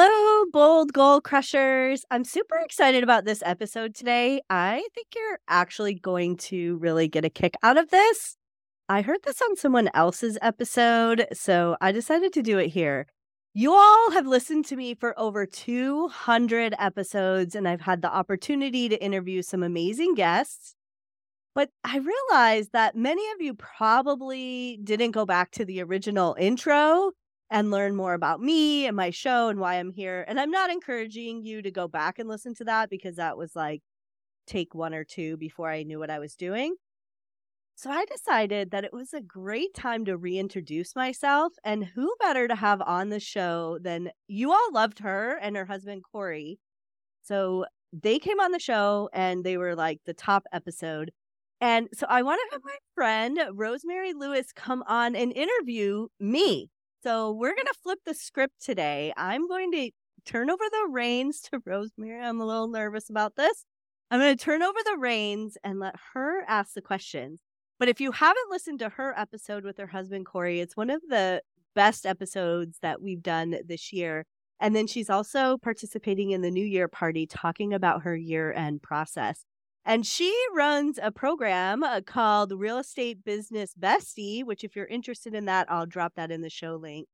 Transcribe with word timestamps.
Hello, 0.00 0.44
bold 0.52 0.92
goal 0.92 1.20
crushers. 1.20 2.04
I'm 2.08 2.22
super 2.22 2.56
excited 2.58 3.02
about 3.02 3.24
this 3.24 3.42
episode 3.44 3.96
today. 3.96 4.40
I 4.48 4.86
think 4.94 5.08
you're 5.12 5.40
actually 5.48 5.94
going 5.94 6.36
to 6.36 6.76
really 6.76 7.08
get 7.08 7.24
a 7.24 7.28
kick 7.28 7.56
out 7.64 7.76
of 7.76 7.90
this. 7.90 8.36
I 8.88 9.02
heard 9.02 9.24
this 9.24 9.42
on 9.42 9.56
someone 9.56 9.90
else's 9.94 10.38
episode, 10.40 11.26
so 11.32 11.76
I 11.80 11.90
decided 11.90 12.32
to 12.34 12.44
do 12.44 12.58
it 12.58 12.68
here. 12.68 13.08
You 13.54 13.72
all 13.72 14.12
have 14.12 14.24
listened 14.24 14.66
to 14.66 14.76
me 14.76 14.94
for 14.94 15.18
over 15.18 15.46
200 15.46 16.76
episodes, 16.78 17.56
and 17.56 17.66
I've 17.66 17.80
had 17.80 18.00
the 18.00 18.14
opportunity 18.14 18.88
to 18.88 19.02
interview 19.02 19.42
some 19.42 19.64
amazing 19.64 20.14
guests. 20.14 20.76
But 21.56 21.70
I 21.82 21.98
realized 21.98 22.70
that 22.72 22.94
many 22.94 23.28
of 23.32 23.40
you 23.40 23.52
probably 23.54 24.78
didn't 24.84 25.10
go 25.10 25.26
back 25.26 25.50
to 25.52 25.64
the 25.64 25.82
original 25.82 26.36
intro 26.38 27.14
and 27.50 27.70
learn 27.70 27.96
more 27.96 28.14
about 28.14 28.40
me 28.40 28.86
and 28.86 28.96
my 28.96 29.10
show 29.10 29.48
and 29.48 29.58
why 29.58 29.76
I'm 29.76 29.90
here. 29.90 30.24
And 30.28 30.38
I'm 30.38 30.50
not 30.50 30.70
encouraging 30.70 31.42
you 31.42 31.62
to 31.62 31.70
go 31.70 31.88
back 31.88 32.18
and 32.18 32.28
listen 32.28 32.54
to 32.56 32.64
that 32.64 32.90
because 32.90 33.16
that 33.16 33.38
was 33.38 33.56
like 33.56 33.82
take 34.46 34.74
one 34.74 34.94
or 34.94 35.04
two 35.04 35.36
before 35.36 35.70
I 35.70 35.82
knew 35.82 35.98
what 35.98 36.10
I 36.10 36.18
was 36.18 36.34
doing. 36.34 36.76
So 37.74 37.90
I 37.90 38.04
decided 38.06 38.72
that 38.72 38.84
it 38.84 38.92
was 38.92 39.14
a 39.14 39.20
great 39.20 39.72
time 39.72 40.04
to 40.06 40.16
reintroduce 40.16 40.96
myself. 40.96 41.52
And 41.64 41.84
who 41.84 42.12
better 42.20 42.48
to 42.48 42.56
have 42.56 42.82
on 42.82 43.08
the 43.08 43.20
show 43.20 43.78
than 43.80 44.10
you 44.26 44.52
all 44.52 44.72
loved 44.72 44.98
her 44.98 45.38
and 45.40 45.56
her 45.56 45.64
husband, 45.64 46.02
Corey. 46.10 46.58
So 47.22 47.66
they 47.92 48.18
came 48.18 48.40
on 48.40 48.52
the 48.52 48.58
show 48.58 49.08
and 49.12 49.44
they 49.44 49.56
were 49.56 49.76
like 49.76 50.00
the 50.06 50.14
top 50.14 50.44
episode. 50.52 51.12
And 51.60 51.88
so 51.94 52.06
I 52.08 52.22
want 52.22 52.40
to 52.40 52.54
have 52.54 52.62
my 52.64 52.76
friend 52.94 53.40
Rosemary 53.52 54.12
Lewis 54.12 54.52
come 54.54 54.82
on 54.86 55.16
and 55.16 55.32
interview 55.32 56.08
me 56.20 56.70
so 57.02 57.32
we're 57.32 57.54
going 57.54 57.66
to 57.66 57.78
flip 57.82 58.00
the 58.04 58.14
script 58.14 58.54
today. 58.60 59.12
I'm 59.16 59.46
going 59.46 59.70
to 59.72 59.90
turn 60.24 60.50
over 60.50 60.64
the 60.70 60.88
reins 60.90 61.40
to 61.42 61.60
Rosemary. 61.64 62.20
I'm 62.20 62.40
a 62.40 62.46
little 62.46 62.68
nervous 62.68 63.08
about 63.08 63.36
this. 63.36 63.64
I'm 64.10 64.20
going 64.20 64.36
to 64.36 64.44
turn 64.44 64.62
over 64.62 64.78
the 64.84 64.96
reins 64.98 65.56
and 65.62 65.78
let 65.78 65.94
her 66.14 66.42
ask 66.48 66.74
the 66.74 66.82
questions. 66.82 67.40
But 67.78 67.88
if 67.88 68.00
you 68.00 68.10
haven't 68.10 68.50
listened 68.50 68.80
to 68.80 68.88
her 68.88 69.16
episode 69.16 69.64
with 69.64 69.78
her 69.78 69.86
husband, 69.86 70.26
Corey, 70.26 70.60
it's 70.60 70.76
one 70.76 70.90
of 70.90 71.00
the 71.08 71.42
best 71.74 72.06
episodes 72.06 72.78
that 72.82 73.00
we've 73.00 73.22
done 73.22 73.56
this 73.66 73.92
year. 73.92 74.24
And 74.58 74.74
then 74.74 74.88
she's 74.88 75.08
also 75.08 75.58
participating 75.58 76.32
in 76.32 76.40
the 76.40 76.50
New 76.50 76.64
Year 76.64 76.88
party, 76.88 77.26
talking 77.26 77.72
about 77.72 78.02
her 78.02 78.16
year 78.16 78.52
end 78.52 78.82
process. 78.82 79.44
And 79.88 80.04
she 80.04 80.36
runs 80.54 80.98
a 81.02 81.10
program 81.10 81.82
uh, 81.82 82.02
called 82.02 82.52
Real 82.52 82.76
Estate 82.76 83.24
Business 83.24 83.72
Bestie, 83.72 84.44
which, 84.44 84.62
if 84.62 84.76
you're 84.76 84.84
interested 84.84 85.34
in 85.34 85.46
that, 85.46 85.66
I'll 85.70 85.86
drop 85.86 86.12
that 86.16 86.30
in 86.30 86.42
the 86.42 86.50
show 86.50 86.76
link. 86.76 87.08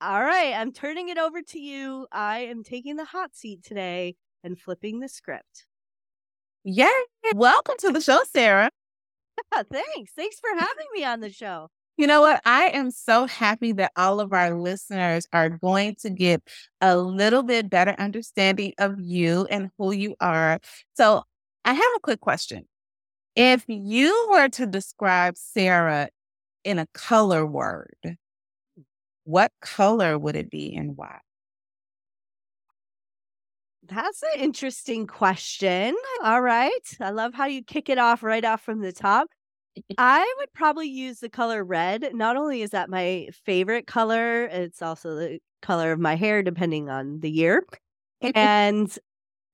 All 0.00 0.22
right, 0.22 0.54
I'm 0.54 0.72
turning 0.72 1.10
it 1.10 1.18
over 1.18 1.42
to 1.42 1.60
you. 1.60 2.06
I 2.10 2.38
am 2.38 2.64
taking 2.64 2.96
the 2.96 3.04
hot 3.04 3.36
seat 3.36 3.62
today 3.62 4.16
and 4.42 4.58
flipping 4.58 5.00
the 5.00 5.08
script. 5.08 5.66
Yay! 6.64 6.88
Welcome 7.34 7.74
to 7.80 7.92
the 7.92 8.00
show, 8.00 8.22
Sara. 8.32 8.70
Thanks. 9.52 10.12
Thanks 10.16 10.40
for 10.40 10.48
having 10.58 10.86
me 10.94 11.04
on 11.04 11.20
the 11.20 11.30
show. 11.30 11.68
You 11.98 12.06
know 12.06 12.22
what? 12.22 12.40
I 12.46 12.68
am 12.68 12.90
so 12.90 13.26
happy 13.26 13.72
that 13.72 13.92
all 13.96 14.18
of 14.18 14.32
our 14.32 14.58
listeners 14.58 15.26
are 15.34 15.50
going 15.50 15.96
to 15.96 16.08
get 16.08 16.42
a 16.80 16.96
little 16.96 17.42
bit 17.42 17.68
better 17.68 17.94
understanding 17.98 18.72
of 18.78 18.98
you 18.98 19.46
and 19.50 19.68
who 19.76 19.92
you 19.92 20.16
are. 20.20 20.58
So, 20.96 21.24
I 21.64 21.72
have 21.72 21.92
a 21.96 22.00
quick 22.00 22.20
question. 22.20 22.66
If 23.36 23.64
you 23.68 24.28
were 24.30 24.48
to 24.50 24.66
describe 24.66 25.36
Sara 25.36 26.08
in 26.62 26.78
a 26.78 26.86
color 26.94 27.44
word, 27.44 28.16
what 29.24 29.52
color 29.60 30.18
would 30.18 30.36
it 30.36 30.50
be 30.50 30.74
and 30.74 30.96
why? 30.96 31.18
That's 33.86 34.22
an 34.22 34.40
interesting 34.40 35.06
question. 35.06 35.94
All 36.22 36.40
right. 36.40 36.70
I 37.00 37.10
love 37.10 37.34
how 37.34 37.46
you 37.46 37.62
kick 37.62 37.88
it 37.88 37.98
off 37.98 38.22
right 38.22 38.44
off 38.44 38.62
from 38.62 38.80
the 38.80 38.92
top. 38.92 39.28
I 39.98 40.32
would 40.38 40.52
probably 40.54 40.88
use 40.88 41.20
the 41.20 41.28
color 41.28 41.64
red. 41.64 42.10
Not 42.14 42.36
only 42.36 42.62
is 42.62 42.70
that 42.70 42.88
my 42.88 43.28
favorite 43.44 43.86
color, 43.86 44.44
it's 44.44 44.80
also 44.80 45.16
the 45.16 45.38
color 45.60 45.92
of 45.92 45.98
my 45.98 46.14
hair, 46.14 46.42
depending 46.42 46.88
on 46.88 47.20
the 47.20 47.30
year. 47.30 47.64
And 48.34 48.96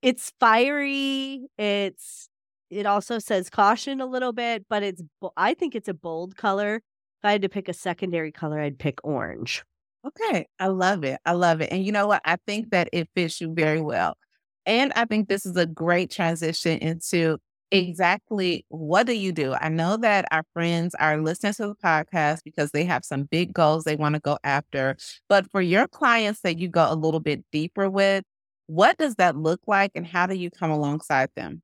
it's 0.03 0.33
fiery. 0.41 1.47
It's 1.59 2.29
it 2.71 2.87
also 2.87 3.19
says 3.19 3.51
caution 3.51 4.01
a 4.01 4.07
little 4.07 4.33
bit, 4.33 4.65
but 4.69 4.83
it's 4.83 5.03
I 5.37 5.55
think 5.55 5.75
it's 5.75 5.89
a 5.89 5.95
bold 5.95 6.37
color. 6.37 6.77
If 6.77 7.25
I 7.25 7.33
had 7.33 7.43
to 7.43 7.49
pick 7.49 7.69
a 7.69 7.73
secondary 7.75 8.33
color, 8.33 8.61
I'd 8.61 8.79
pick 8.79 8.99
orange. 9.05 9.63
Okay, 10.07 10.47
I 10.59 10.69
love 10.69 11.05
it. 11.05 11.21
I 11.27 11.33
love 11.33 11.61
it. 11.61 11.71
And 11.71 11.85
you 11.85 11.93
know 11.93 12.07
what? 12.07 12.23
I 12.25 12.37
think 12.47 12.71
that 12.71 12.89
it 12.93 13.09
fits 13.15 13.41
you 13.41 13.53
very 13.53 13.83
well. 13.83 14.17
And 14.65 14.93
I 14.97 15.05
think 15.05 15.29
this 15.29 15.45
is 15.45 15.57
a 15.57 15.67
great 15.67 16.11
transition 16.11 16.79
into 16.79 17.39
exactly 17.71 18.65
what 18.69 19.07
do 19.07 19.13
you 19.13 19.33
do? 19.33 19.55
I 19.55 19.69
know 19.69 19.97
that 19.99 20.27
our 20.31 20.43
friends 20.55 20.95
are 20.97 21.21
listening 21.21 21.53
to 21.55 21.69
the 21.69 21.75
podcast 21.75 22.41
because 22.45 22.71
they 22.73 22.85
have 22.85 23.05
some 23.05 23.25
big 23.25 23.53
goals 23.53 23.85
they 23.85 23.97
want 23.97 24.15
to 24.15 24.21
go 24.21 24.39
after. 24.45 24.97
But 25.29 25.51
for 25.51 25.61
your 25.61 25.87
clients 25.87 26.41
that 26.41 26.59
you 26.59 26.69
go 26.69 26.87
a 26.91 26.95
little 26.95 27.21
bit 27.21 27.45
deeper 27.53 27.89
with, 27.91 28.25
what 28.71 28.99
does 28.99 29.17
that 29.17 29.37
look 29.37 29.61
like 29.67 29.91
and 29.97 30.07
how 30.07 30.29
do 30.29 30.37
you 30.37 30.49
come 30.49 30.71
alongside 30.71 31.29
them? 31.35 31.61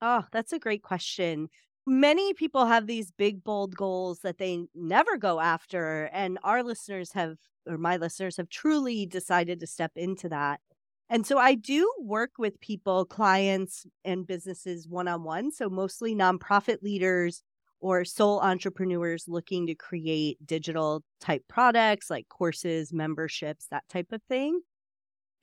Oh, 0.00 0.24
that's 0.32 0.54
a 0.54 0.58
great 0.58 0.82
question. 0.82 1.50
Many 1.86 2.32
people 2.32 2.64
have 2.64 2.86
these 2.86 3.10
big, 3.10 3.44
bold 3.44 3.76
goals 3.76 4.20
that 4.20 4.38
they 4.38 4.64
never 4.74 5.18
go 5.18 5.38
after. 5.38 6.08
And 6.14 6.38
our 6.42 6.62
listeners 6.62 7.12
have, 7.12 7.36
or 7.66 7.76
my 7.76 7.98
listeners 7.98 8.38
have 8.38 8.48
truly 8.48 9.04
decided 9.04 9.60
to 9.60 9.66
step 9.66 9.92
into 9.96 10.30
that. 10.30 10.60
And 11.10 11.26
so 11.26 11.36
I 11.36 11.56
do 11.56 11.92
work 12.00 12.30
with 12.38 12.58
people, 12.60 13.04
clients, 13.04 13.84
and 14.02 14.26
businesses 14.26 14.88
one 14.88 15.08
on 15.08 15.24
one. 15.24 15.52
So 15.52 15.68
mostly 15.68 16.14
nonprofit 16.14 16.82
leaders 16.82 17.42
or 17.80 18.02
sole 18.06 18.40
entrepreneurs 18.40 19.26
looking 19.28 19.66
to 19.66 19.74
create 19.74 20.38
digital 20.46 21.02
type 21.20 21.42
products 21.48 22.08
like 22.08 22.28
courses, 22.30 22.94
memberships, 22.94 23.66
that 23.70 23.86
type 23.90 24.12
of 24.12 24.22
thing. 24.22 24.62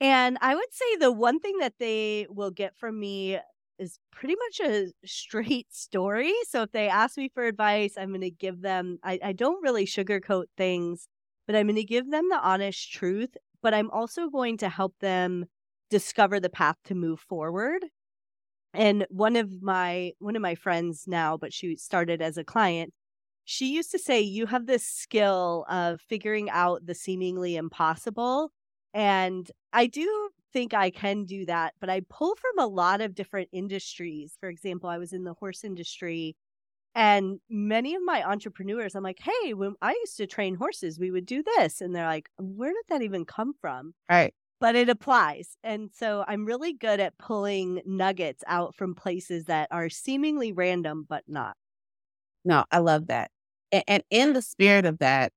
And 0.00 0.38
I 0.40 0.54
would 0.54 0.72
say 0.72 0.96
the 0.96 1.12
one 1.12 1.40
thing 1.40 1.58
that 1.58 1.74
they 1.78 2.26
will 2.30 2.50
get 2.50 2.76
from 2.76 3.00
me 3.00 3.38
is 3.78 3.98
pretty 4.12 4.36
much 4.36 4.60
a 4.68 4.92
straight 5.04 5.72
story. 5.72 6.32
So 6.48 6.62
if 6.62 6.72
they 6.72 6.88
ask 6.88 7.16
me 7.16 7.28
for 7.32 7.44
advice, 7.44 7.94
I'm 7.96 8.10
going 8.10 8.20
to 8.20 8.30
give 8.30 8.60
them, 8.62 8.98
I, 9.02 9.18
I 9.22 9.32
don't 9.32 9.62
really 9.62 9.86
sugarcoat 9.86 10.46
things, 10.56 11.08
but 11.46 11.56
I'm 11.56 11.66
going 11.66 11.76
to 11.76 11.84
give 11.84 12.10
them 12.10 12.28
the 12.28 12.40
honest 12.40 12.92
truth. 12.92 13.36
But 13.60 13.74
I'm 13.74 13.90
also 13.90 14.28
going 14.30 14.58
to 14.58 14.68
help 14.68 14.94
them 15.00 15.46
discover 15.90 16.38
the 16.38 16.50
path 16.50 16.76
to 16.84 16.94
move 16.94 17.20
forward. 17.20 17.84
And 18.74 19.06
one 19.10 19.36
of 19.36 19.62
my 19.62 20.12
one 20.18 20.36
of 20.36 20.42
my 20.42 20.54
friends 20.54 21.04
now, 21.06 21.36
but 21.36 21.52
she 21.52 21.76
started 21.76 22.22
as 22.22 22.36
a 22.36 22.44
client, 22.44 22.92
she 23.44 23.72
used 23.74 23.90
to 23.92 23.98
say, 23.98 24.20
You 24.20 24.46
have 24.46 24.66
this 24.66 24.84
skill 24.86 25.64
of 25.70 26.00
figuring 26.02 26.50
out 26.50 26.86
the 26.86 26.94
seemingly 26.94 27.56
impossible 27.56 28.52
and 28.94 29.50
I 29.72 29.86
do 29.86 30.30
think 30.52 30.74
I 30.74 30.90
can 30.90 31.24
do 31.24 31.46
that, 31.46 31.74
but 31.80 31.90
I 31.90 32.00
pull 32.08 32.34
from 32.36 32.64
a 32.64 32.66
lot 32.66 33.00
of 33.00 33.14
different 33.14 33.48
industries. 33.52 34.36
For 34.40 34.48
example, 34.48 34.88
I 34.88 34.98
was 34.98 35.12
in 35.12 35.24
the 35.24 35.34
horse 35.34 35.64
industry 35.64 36.36
and 36.94 37.38
many 37.48 37.94
of 37.94 38.02
my 38.02 38.24
entrepreneurs, 38.24 38.94
I'm 38.94 39.04
like, 39.04 39.20
hey, 39.20 39.54
when 39.54 39.74
I 39.80 39.92
used 39.92 40.16
to 40.16 40.26
train 40.26 40.56
horses, 40.56 40.98
we 40.98 41.12
would 41.12 41.26
do 41.26 41.44
this. 41.44 41.80
And 41.80 41.94
they're 41.94 42.06
like, 42.06 42.28
where 42.38 42.72
did 42.72 42.84
that 42.88 43.02
even 43.02 43.24
come 43.24 43.52
from? 43.60 43.94
Right. 44.10 44.34
But 44.60 44.74
it 44.74 44.88
applies. 44.88 45.56
And 45.62 45.90
so 45.94 46.24
I'm 46.26 46.44
really 46.44 46.72
good 46.72 46.98
at 46.98 47.16
pulling 47.18 47.82
nuggets 47.86 48.42
out 48.48 48.74
from 48.74 48.96
places 48.96 49.44
that 49.44 49.68
are 49.70 49.88
seemingly 49.88 50.50
random, 50.50 51.06
but 51.08 51.22
not. 51.28 51.56
No, 52.44 52.64
I 52.72 52.78
love 52.78 53.06
that. 53.06 53.30
And 53.86 54.02
in 54.10 54.32
the 54.32 54.42
spirit 54.42 54.84
of 54.84 54.98
that, 54.98 55.32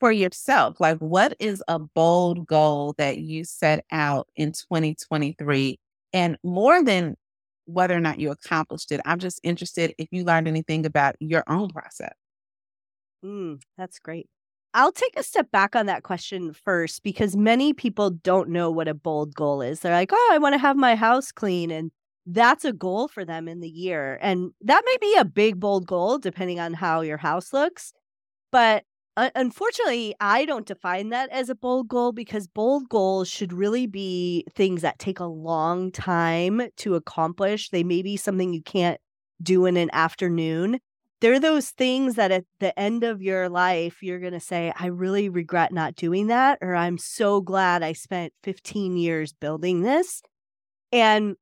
for 0.00 0.12
yourself, 0.12 0.80
like 0.80 0.98
what 0.98 1.34
is 1.38 1.62
a 1.68 1.78
bold 1.78 2.46
goal 2.46 2.94
that 2.98 3.18
you 3.18 3.44
set 3.44 3.84
out 3.90 4.28
in 4.36 4.52
2023? 4.52 5.78
And 6.12 6.36
more 6.42 6.82
than 6.82 7.16
whether 7.66 7.96
or 7.96 8.00
not 8.00 8.20
you 8.20 8.30
accomplished 8.30 8.92
it, 8.92 9.00
I'm 9.04 9.18
just 9.18 9.40
interested 9.42 9.94
if 9.98 10.08
you 10.10 10.24
learned 10.24 10.48
anything 10.48 10.86
about 10.86 11.16
your 11.20 11.44
own 11.48 11.68
process. 11.68 12.14
Mm, 13.24 13.60
that's 13.76 13.98
great. 13.98 14.28
I'll 14.74 14.92
take 14.92 15.18
a 15.18 15.22
step 15.22 15.50
back 15.50 15.74
on 15.74 15.86
that 15.86 16.02
question 16.02 16.52
first 16.52 17.02
because 17.02 17.34
many 17.34 17.72
people 17.72 18.10
don't 18.10 18.50
know 18.50 18.70
what 18.70 18.88
a 18.88 18.94
bold 18.94 19.34
goal 19.34 19.62
is. 19.62 19.80
They're 19.80 19.94
like, 19.94 20.10
oh, 20.12 20.30
I 20.32 20.38
want 20.38 20.52
to 20.52 20.58
have 20.58 20.76
my 20.76 20.94
house 20.94 21.32
clean. 21.32 21.70
And 21.70 21.90
that's 22.26 22.64
a 22.64 22.74
goal 22.74 23.08
for 23.08 23.24
them 23.24 23.48
in 23.48 23.60
the 23.60 23.68
year. 23.68 24.18
And 24.20 24.50
that 24.60 24.82
may 24.84 24.96
be 25.00 25.16
a 25.16 25.24
big, 25.24 25.58
bold 25.58 25.86
goal 25.86 26.18
depending 26.18 26.60
on 26.60 26.74
how 26.74 27.00
your 27.00 27.16
house 27.16 27.54
looks. 27.54 27.92
But 28.52 28.84
unfortunately, 29.16 30.14
I 30.20 30.44
don't 30.44 30.66
define 30.66 31.08
that 31.10 31.30
as 31.30 31.48
a 31.48 31.54
bold 31.54 31.88
goal 31.88 32.12
because 32.12 32.46
bold 32.46 32.88
goals 32.88 33.28
should 33.28 33.52
really 33.52 33.86
be 33.86 34.44
things 34.54 34.82
that 34.82 34.98
take 34.98 35.20
a 35.20 35.24
long 35.24 35.90
time 35.90 36.62
to 36.78 36.94
accomplish. 36.94 37.70
They 37.70 37.84
may 37.84 38.02
be 38.02 38.16
something 38.16 38.52
you 38.52 38.62
can't 38.62 39.00
do 39.42 39.66
in 39.66 39.76
an 39.76 39.90
afternoon. 39.92 40.80
They're 41.20 41.40
those 41.40 41.70
things 41.70 42.16
that 42.16 42.30
at 42.30 42.44
the 42.60 42.78
end 42.78 43.02
of 43.02 43.22
your 43.22 43.48
life 43.48 44.02
you're 44.02 44.20
going 44.20 44.34
to 44.34 44.40
say 44.40 44.72
i 44.78 44.86
really 44.86 45.30
regret 45.30 45.72
not 45.72 45.94
doing 45.94 46.26
that 46.26 46.58
or 46.60 46.74
i'm 46.74 46.98
so 46.98 47.40
glad 47.40 47.82
i 47.82 47.92
spent 47.94 48.34
15 48.42 48.96
years 48.96 49.32
building 49.32 49.82
this. 49.82 50.22
And 50.92 51.36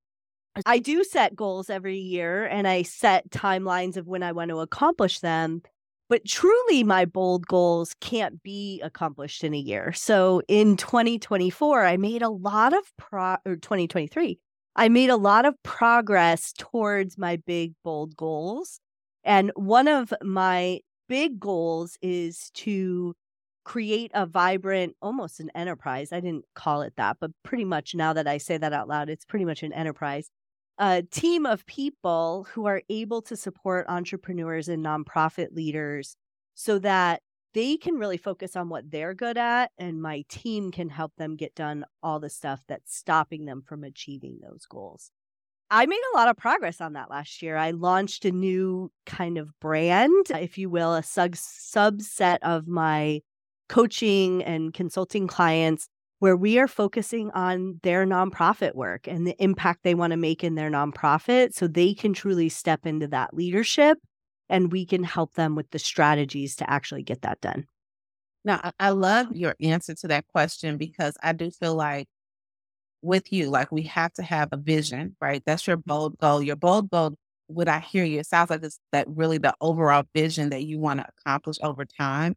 i 0.65 0.79
do 0.79 1.03
set 1.03 1.35
goals 1.35 1.71
every 1.71 1.99
year 1.99 2.47
and 2.47 2.69
i 2.69 2.83
set 2.83 3.29
timelines 3.31 3.97
of 3.97 4.07
when 4.07 4.23
i 4.23 4.31
want 4.31 4.51
to 4.51 4.61
accomplish 4.61 5.19
them 5.19 5.63
but 6.09 6.25
truly 6.25 6.85
my 6.85 7.05
bold 7.05 7.47
goals 7.47 7.95
can't 8.01 8.43
be 8.43 8.81
accomplished 8.83 9.45
in 9.45 9.55
a 9.55 9.59
year 9.59 9.93
so 9.93 10.43
in 10.49 10.77
2024 10.77 11.85
i 11.85 11.97
made 11.97 12.23
a 12.23 12.29
lot 12.29 12.73
of 12.73 12.83
pro 12.97 13.37
or 13.45 13.57
2023 13.57 14.39
i 14.77 14.89
made 14.89 15.11
a 15.11 15.17
lot 15.17 15.45
of 15.45 15.55
progress 15.63 16.53
towards 16.53 17.19
my 17.19 17.37
big 17.47 17.73
bold 17.83 18.17
goals 18.17 18.81
and 19.25 19.51
one 19.55 19.89
of 19.89 20.13
my 20.23 20.81
big 21.09 21.41
goals 21.41 21.97
is 22.03 22.51
to 22.55 23.15
create 23.65 24.11
a 24.15 24.27
vibrant, 24.27 24.95
almost 25.01 25.41
an 25.41 25.51
enterprise. 25.55 26.13
I 26.13 26.21
didn't 26.21 26.45
call 26.55 26.83
it 26.83 26.95
that, 26.97 27.17
but 27.21 27.31
pretty 27.43 27.65
much 27.65 27.95
now 27.95 28.13
that 28.13 28.29
I 28.29 28.39
say 28.39 28.59
that 28.59 28.73
out 28.73 28.89
loud, 28.89 29.09
it's 29.09 29.25
pretty 29.25 29.45
much 29.45 29.63
an 29.63 29.73
enterprise. 29.73 30.29
A 30.79 31.03
team 31.03 31.47
of 31.47 31.67
people 31.67 32.47
who 32.53 32.67
are 32.67 32.83
able 32.89 33.23
to 33.23 33.37
support 33.37 33.87
entrepreneurs 33.89 34.69
and 34.69 34.85
nonprofit 34.85 35.55
leaders 35.55 36.17
so 36.55 36.79
that 36.81 37.23
they 37.55 37.77
can 37.77 37.95
really 37.95 38.17
focus 38.17 38.57
on 38.57 38.69
what 38.69 38.91
they're 38.91 39.15
good 39.15 39.39
at 39.39 39.71
and 39.79 40.03
my 40.03 40.25
team 40.29 40.73
can 40.73 40.89
help 40.89 41.13
them 41.17 41.37
get 41.37 41.55
done 41.55 41.85
all 42.03 42.19
the 42.19 42.29
stuff 42.29 42.61
that's 42.67 42.97
stopping 42.97 43.45
them 43.45 43.63
from 43.63 43.85
achieving 43.85 44.41
those 44.43 44.67
goals. 44.69 45.13
I 45.71 45.87
made 45.87 46.01
a 46.13 46.17
lot 46.17 46.29
of 46.29 46.37
progress 46.37 46.81
on 46.81 46.93
that 46.93 47.11
last 47.11 47.41
year. 47.43 47.57
I 47.57 47.71
launched 47.71 48.25
a 48.25 48.33
new 48.33 48.91
kind 49.07 49.39
of 49.39 49.49
brand, 49.61 50.27
if 50.31 50.59
you 50.59 50.69
will, 50.69 50.95
a 50.95 51.03
sub- 51.03 51.33
subset 51.33 52.39
of 52.43 52.67
my 52.67 53.21
coaching 53.69 54.43
and 54.43 54.75
consulting 54.75 55.27
clients 55.27 55.89
where 56.25 56.39
we 56.39 56.59
are 56.59 56.67
focusing 56.67 57.31
on 57.33 57.79
their 57.83 58.07
nonprofit 58.07 58.75
work 58.75 59.07
and 59.07 59.27
the 59.27 59.37
impact 59.43 59.81
they 59.83 59.95
want 59.95 60.11
to 60.11 60.17
make 60.17 60.43
in 60.43 60.55
their 60.55 60.71
nonprofit 60.71 61.53
so 61.53 61.69
they 61.69 61.93
can 61.93 62.15
truly 62.15 62.49
step 62.49 62.87
into 62.87 63.07
that 63.07 63.35
leadership 63.35 63.99
and 64.49 64.73
we 64.73 64.87
can 64.87 65.05
help 65.05 65.35
them 65.35 65.55
with 65.55 65.71
the 65.71 65.79
strategies 65.79 66.57
to 66.57 66.71
actually 66.71 67.03
get 67.03 67.21
that 67.21 67.39
done. 67.43 67.67
Now, 68.43 68.73
I 68.81 68.89
love 68.89 69.37
your 69.37 69.55
answer 69.61 69.95
to 69.97 70.09
that 70.09 70.27
question 70.29 70.79
because 70.79 71.15
I 71.23 71.35
do 71.35 71.51
feel 71.51 71.75
like 71.75 72.09
with 73.03 73.31
you. 73.31 73.51
Like 73.51 73.71
we 73.71 73.83
have 73.83 74.15
to 74.15 74.23
have 74.23 74.49
a 74.51 74.57
vision, 74.57 75.17
right? 75.21 75.43
That's 75.45 75.67
your 75.67 75.77
bold 75.77 76.17
goal. 76.17 76.43
Your 76.43 76.57
bold 76.57 76.89
goal, 76.89 77.17
what 77.49 77.69
I 77.69 77.81
hear 77.81 78.05
you, 78.05 78.21
it 78.21 78.27
sounds 78.27 78.49
like 78.49 78.63
it's 78.63 78.81
that 78.93 79.07
really 79.11 79.37
the 79.37 79.53
overall 79.61 80.05
vision 80.15 80.49
that 80.49 80.65
you 80.65 80.79
want 80.79 81.01
to 81.01 81.07
accomplish 81.19 81.59
over 81.63 81.85
time. 81.85 82.35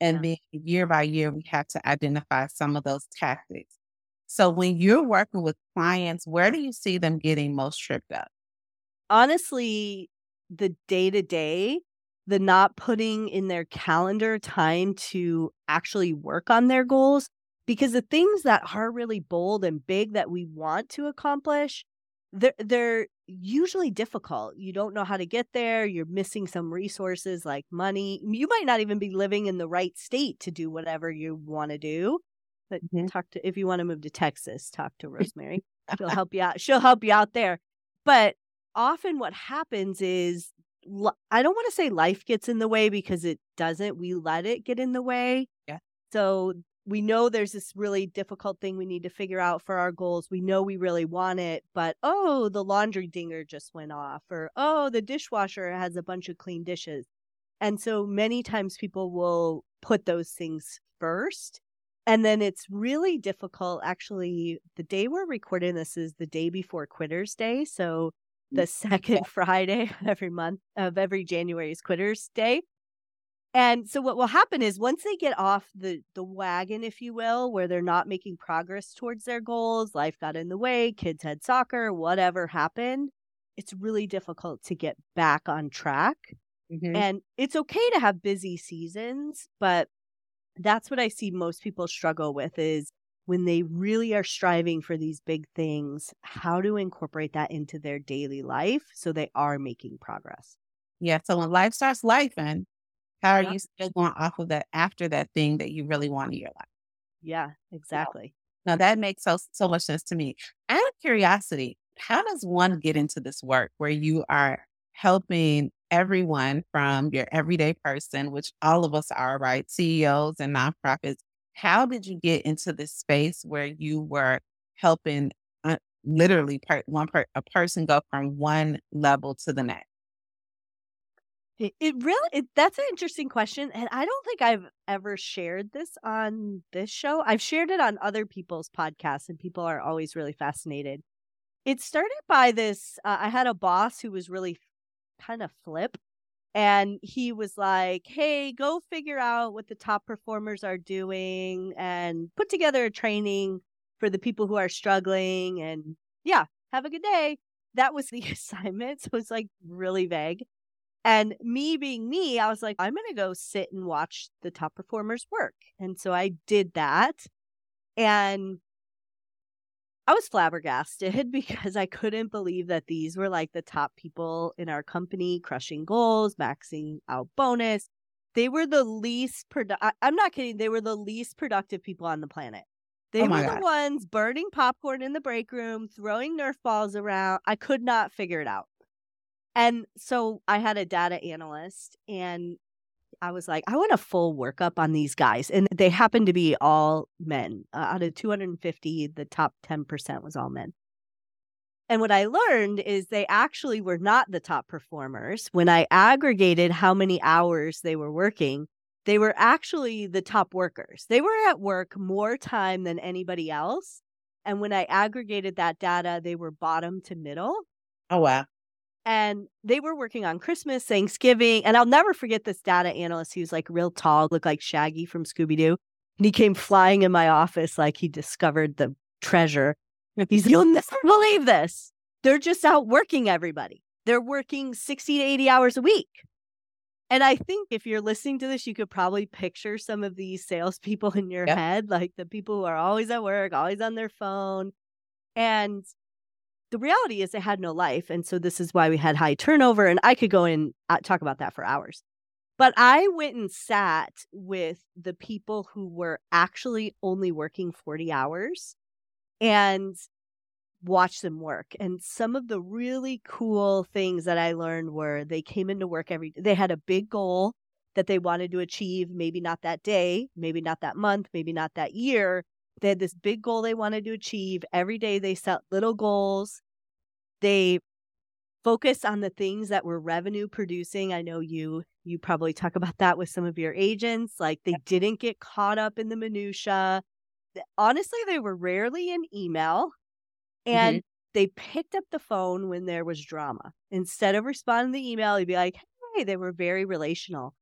And 0.00 0.22
yeah. 0.22 0.24
then 0.24 0.36
year 0.52 0.86
by 0.86 1.02
year, 1.02 1.30
we 1.32 1.42
have 1.48 1.66
to 1.68 1.88
identify 1.88 2.46
some 2.48 2.76
of 2.76 2.84
those 2.84 3.06
tactics. 3.16 3.74
So 4.26 4.50
when 4.50 4.76
you're 4.76 5.02
working 5.04 5.42
with 5.42 5.56
clients, 5.76 6.26
where 6.26 6.50
do 6.50 6.60
you 6.60 6.72
see 6.72 6.98
them 6.98 7.18
getting 7.18 7.54
most 7.54 7.78
tripped 7.78 8.12
up? 8.12 8.28
Honestly, 9.10 10.10
the 10.50 10.74
day 10.86 11.10
to 11.10 11.22
day, 11.22 11.80
the 12.26 12.38
not 12.38 12.76
putting 12.76 13.28
in 13.28 13.48
their 13.48 13.64
calendar 13.64 14.38
time 14.38 14.94
to 14.94 15.50
actually 15.66 16.12
work 16.12 16.50
on 16.50 16.68
their 16.68 16.84
goals 16.84 17.30
because 17.66 17.92
the 17.92 18.02
things 18.02 18.42
that 18.42 18.62
are 18.74 18.90
really 18.90 19.20
bold 19.20 19.64
and 19.64 19.86
big 19.86 20.12
that 20.12 20.30
we 20.30 20.44
want 20.44 20.88
to 20.90 21.06
accomplish 21.06 21.84
they're 22.32 22.54
they're 22.58 23.06
usually 23.26 23.90
difficult 23.90 24.54
you 24.56 24.72
don't 24.72 24.94
know 24.94 25.04
how 25.04 25.16
to 25.16 25.26
get 25.26 25.46
there 25.52 25.86
you're 25.86 26.06
missing 26.06 26.46
some 26.46 26.72
resources 26.72 27.44
like 27.44 27.64
money 27.70 28.20
you 28.24 28.46
might 28.48 28.64
not 28.66 28.80
even 28.80 28.98
be 28.98 29.10
living 29.10 29.46
in 29.46 29.58
the 29.58 29.68
right 29.68 29.96
state 29.96 30.38
to 30.40 30.50
do 30.50 30.70
whatever 30.70 31.10
you 31.10 31.34
want 31.34 31.70
to 31.70 31.78
do 31.78 32.18
but 32.70 32.84
mm-hmm. 32.84 33.06
talk 33.06 33.24
to 33.30 33.46
if 33.46 33.56
you 33.56 33.66
want 33.66 33.80
to 33.80 33.84
move 33.84 34.00
to 34.02 34.10
texas 34.10 34.70
talk 34.70 34.92
to 34.98 35.08
rosemary 35.08 35.62
she'll 35.96 36.08
help 36.08 36.34
you 36.34 36.42
out 36.42 36.60
she'll 36.60 36.80
help 36.80 37.02
you 37.02 37.12
out 37.12 37.32
there 37.32 37.58
but 38.04 38.34
often 38.74 39.18
what 39.18 39.32
happens 39.32 40.00
is 40.02 40.52
i 41.30 41.42
don't 41.42 41.54
want 41.54 41.66
to 41.66 41.74
say 41.74 41.90
life 41.90 42.24
gets 42.24 42.48
in 42.48 42.58
the 42.58 42.68
way 42.68 42.88
because 42.88 43.24
it 43.24 43.38
doesn't 43.56 43.98
we 43.98 44.14
let 44.14 44.46
it 44.46 44.64
get 44.64 44.78
in 44.78 44.92
the 44.92 45.02
way 45.02 45.46
yeah 45.66 45.78
so 46.12 46.52
we 46.88 47.02
know 47.02 47.28
there's 47.28 47.52
this 47.52 47.74
really 47.76 48.06
difficult 48.06 48.58
thing 48.60 48.78
we 48.78 48.86
need 48.86 49.02
to 49.02 49.10
figure 49.10 49.40
out 49.40 49.60
for 49.62 49.76
our 49.76 49.92
goals. 49.92 50.28
We 50.30 50.40
know 50.40 50.62
we 50.62 50.78
really 50.78 51.04
want 51.04 51.38
it, 51.38 51.62
but 51.74 51.98
oh, 52.02 52.48
the 52.48 52.64
laundry 52.64 53.06
dinger 53.06 53.44
just 53.44 53.74
went 53.74 53.92
off, 53.92 54.22
or 54.30 54.50
oh, 54.56 54.88
the 54.88 55.02
dishwasher 55.02 55.70
has 55.70 55.96
a 55.96 56.02
bunch 56.02 56.30
of 56.30 56.38
clean 56.38 56.64
dishes. 56.64 57.06
And 57.60 57.78
so 57.78 58.06
many 58.06 58.42
times 58.42 58.78
people 58.78 59.12
will 59.12 59.64
put 59.82 60.06
those 60.06 60.30
things 60.30 60.80
first. 60.98 61.60
And 62.06 62.24
then 62.24 62.40
it's 62.40 62.64
really 62.70 63.18
difficult. 63.18 63.82
Actually, 63.84 64.58
the 64.76 64.82
day 64.82 65.08
we're 65.08 65.26
recording 65.26 65.74
this 65.74 65.98
is 65.98 66.14
the 66.14 66.26
day 66.26 66.48
before 66.48 66.86
Quitters 66.86 67.34
Day. 67.34 67.66
So 67.66 68.12
mm, 68.50 68.56
the 68.56 68.66
second 68.66 69.26
Friday 69.26 69.90
of 70.00 70.08
every 70.08 70.30
month 70.30 70.60
of 70.74 70.96
every 70.96 71.24
January 71.24 71.70
is 71.70 71.82
Quitters 71.82 72.30
Day. 72.34 72.62
And 73.54 73.88
so 73.88 74.00
what 74.00 74.16
will 74.16 74.26
happen 74.26 74.60
is 74.60 74.78
once 74.78 75.02
they 75.04 75.16
get 75.16 75.38
off 75.38 75.66
the 75.74 76.02
the 76.14 76.22
wagon, 76.22 76.84
if 76.84 77.00
you 77.00 77.14
will, 77.14 77.50
where 77.50 77.66
they're 77.66 77.80
not 77.82 78.06
making 78.06 78.36
progress 78.36 78.92
towards 78.92 79.24
their 79.24 79.40
goals, 79.40 79.94
life 79.94 80.18
got 80.20 80.36
in 80.36 80.48
the 80.48 80.58
way, 80.58 80.92
kids 80.92 81.22
had 81.22 81.42
soccer, 81.42 81.92
whatever 81.92 82.46
happened, 82.46 83.10
it's 83.56 83.72
really 83.72 84.06
difficult 84.06 84.62
to 84.64 84.74
get 84.74 84.96
back 85.16 85.48
on 85.48 85.70
track. 85.70 86.16
Mm-hmm. 86.70 86.94
And 86.94 87.20
it's 87.36 87.56
okay 87.56 87.90
to 87.94 88.00
have 88.00 88.22
busy 88.22 88.56
seasons, 88.56 89.48
but 89.58 89.88
that's 90.56 90.90
what 90.90 91.00
I 91.00 91.08
see 91.08 91.30
most 91.30 91.62
people 91.62 91.88
struggle 91.88 92.34
with 92.34 92.58
is 92.58 92.92
when 93.26 93.44
they 93.44 93.62
really 93.62 94.14
are 94.14 94.24
striving 94.24 94.80
for 94.80 94.96
these 94.96 95.20
big 95.20 95.46
things, 95.54 96.12
how 96.22 96.60
to 96.60 96.76
incorporate 96.76 97.32
that 97.32 97.50
into 97.50 97.78
their 97.78 97.98
daily 97.98 98.42
life 98.42 98.82
so 98.94 99.12
they 99.12 99.30
are 99.34 99.58
making 99.58 99.98
progress. 100.00 100.56
Yeah. 101.00 101.18
So 101.24 101.38
when 101.38 101.50
life 101.50 101.74
starts 101.74 102.04
life 102.04 102.34
and 102.36 102.66
how 103.22 103.32
are 103.34 103.42
you 103.42 103.58
still 103.58 103.90
going 103.90 104.12
off 104.16 104.38
of 104.38 104.48
that 104.48 104.66
after 104.72 105.08
that 105.08 105.30
thing 105.34 105.58
that 105.58 105.70
you 105.72 105.84
really 105.86 106.08
want 106.08 106.32
in 106.32 106.38
your 106.40 106.50
life? 106.56 106.68
Yeah, 107.22 107.52
exactly. 107.72 108.34
Now 108.66 108.76
that 108.76 108.98
makes 108.98 109.24
so 109.24 109.38
so 109.52 109.68
much 109.68 109.82
sense 109.82 110.02
to 110.04 110.16
me. 110.16 110.36
Out 110.68 110.78
of 110.80 110.94
curiosity, 111.00 111.78
how 111.98 112.22
does 112.22 112.44
one 112.44 112.78
get 112.80 112.96
into 112.96 113.20
this 113.20 113.42
work 113.42 113.72
where 113.78 113.90
you 113.90 114.24
are 114.28 114.64
helping 114.92 115.70
everyone 115.90 116.64
from 116.72 117.08
your 117.12 117.26
everyday 117.32 117.72
person, 117.84 118.30
which 118.30 118.52
all 118.62 118.84
of 118.84 118.94
us 118.94 119.10
are, 119.10 119.38
right? 119.38 119.70
CEOs 119.70 120.36
and 120.40 120.54
nonprofits. 120.54 121.16
How 121.54 121.86
did 121.86 122.06
you 122.06 122.18
get 122.22 122.42
into 122.42 122.72
this 122.72 122.92
space 122.92 123.42
where 123.44 123.66
you 123.66 124.00
were 124.02 124.40
helping 124.76 125.32
uh, 125.64 125.76
literally 126.04 126.58
per, 126.58 126.82
one 126.86 127.08
per, 127.08 127.24
a 127.34 127.42
person 127.42 127.86
go 127.86 128.00
from 128.10 128.36
one 128.38 128.80
level 128.92 129.34
to 129.46 129.52
the 129.52 129.62
next? 129.62 129.86
It, 131.58 131.74
really 132.04 132.28
it, 132.32 132.46
that's 132.54 132.78
an 132.78 132.84
interesting 132.90 133.28
question, 133.28 133.72
and 133.72 133.88
I 133.90 134.04
don't 134.04 134.24
think 134.24 134.42
I've 134.42 134.66
ever 134.86 135.16
shared 135.16 135.72
this 135.72 135.98
on 136.04 136.62
this 136.72 136.88
show. 136.88 137.20
I've 137.26 137.40
shared 137.42 137.70
it 137.70 137.80
on 137.80 137.98
other 138.00 138.26
people's 138.26 138.68
podcasts, 138.70 139.28
and 139.28 139.38
people 139.40 139.64
are 139.64 139.80
always 139.80 140.14
really 140.14 140.32
fascinated. 140.32 141.02
It 141.64 141.80
started 141.80 142.20
by 142.28 142.52
this. 142.52 142.98
Uh, 143.04 143.18
I 143.20 143.30
had 143.30 143.46
a 143.46 143.54
boss 143.54 144.00
who 144.00 144.12
was 144.12 144.30
really 144.30 144.58
kind 145.20 145.42
of 145.42 145.52
flip, 145.64 145.98
and 146.54 147.00
he 147.02 147.32
was 147.32 147.58
like, 147.58 148.06
"Hey, 148.06 148.52
go 148.52 148.80
figure 148.90 149.18
out 149.18 149.54
what 149.54 149.68
the 149.68 149.74
top 149.76 150.06
performers 150.06 150.64
are 150.64 150.78
doing, 150.78 151.74
and 151.78 152.30
put 152.36 152.50
together 152.50 152.84
a 152.86 152.90
training 152.90 153.62
for 154.00 154.10
the 154.10 154.18
people 154.20 154.46
who 154.48 154.56
are 154.56 154.68
struggling." 154.70 155.62
And 155.62 155.96
yeah, 156.24 156.46
have 156.72 156.84
a 156.86 156.90
good 156.90 157.02
day. 157.02 157.38
That 157.74 157.94
was 157.94 158.08
the 158.10 158.20
assignment. 158.32 159.02
So 159.02 159.10
it's 159.14 159.30
like 159.30 159.48
really 159.68 160.06
vague. 160.06 160.44
And 161.04 161.36
me 161.40 161.76
being 161.76 162.08
me, 162.08 162.38
I 162.38 162.48
was 162.48 162.62
like, 162.62 162.76
I'm 162.78 162.94
going 162.94 163.06
to 163.08 163.14
go 163.14 163.32
sit 163.32 163.70
and 163.72 163.86
watch 163.86 164.28
the 164.42 164.50
top 164.50 164.74
performers 164.74 165.26
work. 165.30 165.54
And 165.78 165.98
so 165.98 166.12
I 166.12 166.30
did 166.46 166.74
that. 166.74 167.26
And 167.96 168.60
I 170.06 170.14
was 170.14 170.28
flabbergasted 170.28 171.30
because 171.32 171.76
I 171.76 171.86
couldn't 171.86 172.30
believe 172.30 172.68
that 172.68 172.86
these 172.86 173.16
were 173.16 173.28
like 173.28 173.52
the 173.52 173.62
top 173.62 173.94
people 173.96 174.54
in 174.56 174.68
our 174.68 174.82
company, 174.82 175.40
crushing 175.40 175.84
goals, 175.84 176.34
maxing 176.36 176.98
out 177.08 177.28
bonus. 177.36 177.88
they 178.34 178.48
were 178.48 178.66
the 178.66 178.84
least 178.84 179.48
produ- 179.50 179.92
I'm 180.02 180.14
not 180.14 180.32
kidding. 180.32 180.56
They 180.56 180.68
were 180.68 180.80
the 180.80 180.96
least 180.96 181.36
productive 181.36 181.82
people 181.82 182.06
on 182.06 182.20
the 182.20 182.28
planet. 182.28 182.64
They 183.12 183.22
Oh 183.22 183.28
were 183.28 183.42
my 183.42 183.42
the 183.42 183.56
ones 183.56 184.06
burning 184.06 184.50
popcorn 184.52 185.02
in 185.02 185.12
the 185.14 185.20
break 185.20 185.50
room, 185.52 185.88
throwing 185.88 186.38
Nerf 186.38 186.56
balls 186.62 186.94
around. 186.94 187.40
I 187.46 187.56
could 187.56 187.82
not 187.82 188.12
figure 188.12 188.40
it 188.40 188.46
out. 188.46 188.68
And 189.54 189.86
so 189.96 190.42
I 190.46 190.58
had 190.58 190.78
a 190.78 190.84
data 190.84 191.22
analyst 191.22 191.96
and 192.08 192.56
I 193.20 193.32
was 193.32 193.48
like, 193.48 193.64
I 193.66 193.76
want 193.76 193.92
a 193.92 193.96
full 193.96 194.36
workup 194.36 194.74
on 194.76 194.92
these 194.92 195.14
guys. 195.14 195.50
And 195.50 195.66
they 195.74 195.88
happened 195.88 196.26
to 196.26 196.32
be 196.32 196.56
all 196.60 197.08
men. 197.18 197.64
Uh, 197.72 197.78
out 197.78 198.02
of 198.02 198.14
250, 198.14 199.08
the 199.08 199.24
top 199.24 199.54
10% 199.66 200.22
was 200.22 200.36
all 200.36 200.50
men. 200.50 200.72
And 201.88 202.00
what 202.00 202.12
I 202.12 202.26
learned 202.26 202.80
is 202.80 203.06
they 203.06 203.26
actually 203.28 203.80
were 203.80 203.98
not 203.98 204.30
the 204.30 204.40
top 204.40 204.68
performers. 204.68 205.48
When 205.52 205.68
I 205.68 205.86
aggregated 205.90 206.70
how 206.70 206.92
many 206.94 207.20
hours 207.22 207.80
they 207.80 207.96
were 207.96 208.12
working, 208.12 208.68
they 209.06 209.18
were 209.18 209.34
actually 209.36 210.06
the 210.06 210.20
top 210.20 210.52
workers. 210.52 211.06
They 211.08 211.22
were 211.22 211.48
at 211.48 211.58
work 211.58 211.98
more 211.98 212.36
time 212.36 212.84
than 212.84 212.98
anybody 212.98 213.50
else. 213.50 214.02
And 214.44 214.60
when 214.60 214.72
I 214.72 214.84
aggregated 214.84 215.56
that 215.56 215.78
data, 215.78 216.20
they 216.22 216.36
were 216.36 216.50
bottom 216.50 217.00
to 217.02 217.16
middle 217.16 217.54
Oh 218.10 218.20
wow. 218.20 218.46
And 219.08 219.48
they 219.64 219.80
were 219.80 219.96
working 219.96 220.26
on 220.26 220.38
Christmas, 220.38 220.84
Thanksgiving, 220.84 221.64
and 221.64 221.78
I'll 221.78 221.86
never 221.86 222.12
forget 222.12 222.44
this 222.44 222.60
data 222.60 222.90
analyst. 222.90 223.32
He 223.32 223.40
was 223.40 223.52
like 223.52 223.66
real 223.70 223.90
tall, 223.90 224.28
looked 224.30 224.44
like 224.44 224.60
Shaggy 224.60 225.06
from 225.06 225.24
Scooby 225.24 225.56
Doo, 225.56 225.78
and 226.18 226.26
he 226.26 226.30
came 226.30 226.52
flying 226.52 227.00
in 227.02 227.10
my 227.10 227.26
office 227.26 227.78
like 227.78 227.96
he 227.96 228.06
discovered 228.06 228.76
the 228.76 228.94
treasure. 229.22 229.76
He's, 230.28 230.46
you'll 230.46 230.66
never 230.66 230.96
believe 231.02 231.46
this. 231.46 231.90
They're 232.22 232.38
just 232.38 232.66
out 232.66 232.86
working 232.86 233.30
everybody. 233.30 233.82
They're 234.04 234.20
working 234.20 234.74
sixty 234.74 235.16
to 235.16 235.24
eighty 235.24 235.48
hours 235.48 235.78
a 235.78 235.82
week. 235.82 236.08
And 237.08 237.24
I 237.24 237.36
think 237.36 237.68
if 237.70 237.86
you're 237.86 238.02
listening 238.02 238.38
to 238.40 238.46
this, 238.46 238.66
you 238.66 238.74
could 238.74 238.90
probably 238.90 239.24
picture 239.24 239.78
some 239.78 240.04
of 240.04 240.16
these 240.16 240.46
salespeople 240.46 241.12
in 241.12 241.30
your 241.30 241.46
Yep. 241.46 241.56
head, 241.56 241.88
like 241.88 242.12
the 242.18 242.26
people 242.26 242.58
who 242.58 242.64
are 242.66 242.76
always 242.76 243.08
at 243.10 243.22
work, 243.22 243.54
always 243.54 243.80
on 243.80 243.94
their 243.94 244.10
phone. 244.10 244.72
And 245.34 245.82
the 246.70 246.78
reality 246.78 247.22
is 247.22 247.30
they 247.30 247.40
had 247.40 247.60
no 247.60 247.72
life. 247.72 248.10
And 248.10 248.26
so 248.26 248.38
this 248.38 248.60
is 248.60 248.74
why 248.74 248.88
we 248.90 248.96
had 248.96 249.16
high 249.16 249.34
turnover. 249.34 249.86
And 249.86 250.00
I 250.02 250.14
could 250.14 250.30
go 250.30 250.44
and 250.44 250.74
uh, 250.88 250.98
talk 251.02 251.22
about 251.22 251.38
that 251.38 251.54
for 251.54 251.64
hours. 251.64 252.02
But 252.58 252.74
I 252.76 253.08
went 253.14 253.36
and 253.36 253.50
sat 253.50 254.12
with 254.32 254.84
the 255.00 255.14
people 255.14 255.68
who 255.72 255.88
were 255.88 256.18
actually 256.32 256.96
only 257.02 257.30
working 257.30 257.70
40 257.72 258.10
hours 258.10 258.74
and 259.40 259.94
watched 260.82 261.22
them 261.22 261.40
work. 261.40 261.74
And 261.78 262.02
some 262.02 262.36
of 262.36 262.48
the 262.48 262.60
really 262.60 263.20
cool 263.24 263.84
things 263.84 264.24
that 264.24 264.38
I 264.38 264.52
learned 264.52 264.90
were 264.90 265.24
they 265.24 265.42
came 265.42 265.70
into 265.70 265.86
work 265.86 266.10
every 266.10 266.32
they 266.36 266.54
had 266.54 266.70
a 266.70 266.76
big 266.76 267.08
goal 267.08 267.54
that 267.94 268.06
they 268.06 268.18
wanted 268.18 268.52
to 268.52 268.60
achieve, 268.60 269.10
maybe 269.10 269.40
not 269.40 269.62
that 269.62 269.82
day, 269.82 270.28
maybe 270.36 270.60
not 270.60 270.80
that 270.80 270.96
month, 270.96 271.28
maybe 271.32 271.52
not 271.52 271.72
that 271.74 271.94
year. 271.94 272.44
They 272.80 272.88
had 272.88 272.98
this 272.98 273.14
big 273.14 273.42
goal 273.42 273.62
they 273.62 273.74
wanted 273.74 274.04
to 274.04 274.12
achieve. 274.12 274.64
Every 274.72 274.98
day 274.98 275.18
they 275.18 275.34
set 275.34 275.60
little 275.70 275.94
goals. 275.94 276.62
They 277.40 277.80
focused 278.64 279.04
on 279.04 279.20
the 279.20 279.30
things 279.30 279.68
that 279.68 279.84
were 279.84 280.00
revenue 280.00 280.48
producing. 280.48 281.12
I 281.12 281.22
know 281.22 281.40
you 281.40 281.84
you 282.04 282.18
probably 282.18 282.52
talk 282.52 282.76
about 282.76 282.96
that 282.98 283.18
with 283.18 283.28
some 283.28 283.44
of 283.44 283.58
your 283.58 283.74
agents. 283.74 284.34
Like 284.40 284.60
they 284.64 284.76
didn't 284.84 285.20
get 285.20 285.40
caught 285.40 285.78
up 285.78 285.98
in 285.98 286.08
the 286.08 286.16
minutia. 286.16 287.02
Honestly, 287.76 288.18
they 288.26 288.38
were 288.38 288.56
rarely 288.56 289.12
in 289.12 289.22
email 289.34 289.90
mm-hmm. 290.66 290.76
and 290.76 291.02
they 291.34 291.48
picked 291.48 291.94
up 291.94 292.04
the 292.10 292.18
phone 292.18 292.68
when 292.68 292.86
there 292.86 293.04
was 293.04 293.24
drama. 293.24 293.72
Instead 293.90 294.34
of 294.34 294.44
responding 294.44 294.92
to 294.92 294.98
the 294.98 295.10
email, 295.10 295.38
you'd 295.38 295.48
be 295.48 295.54
like, 295.54 295.76
hey, 296.16 296.24
they 296.24 296.36
were 296.36 296.52
very 296.52 296.84
relational. 296.84 297.54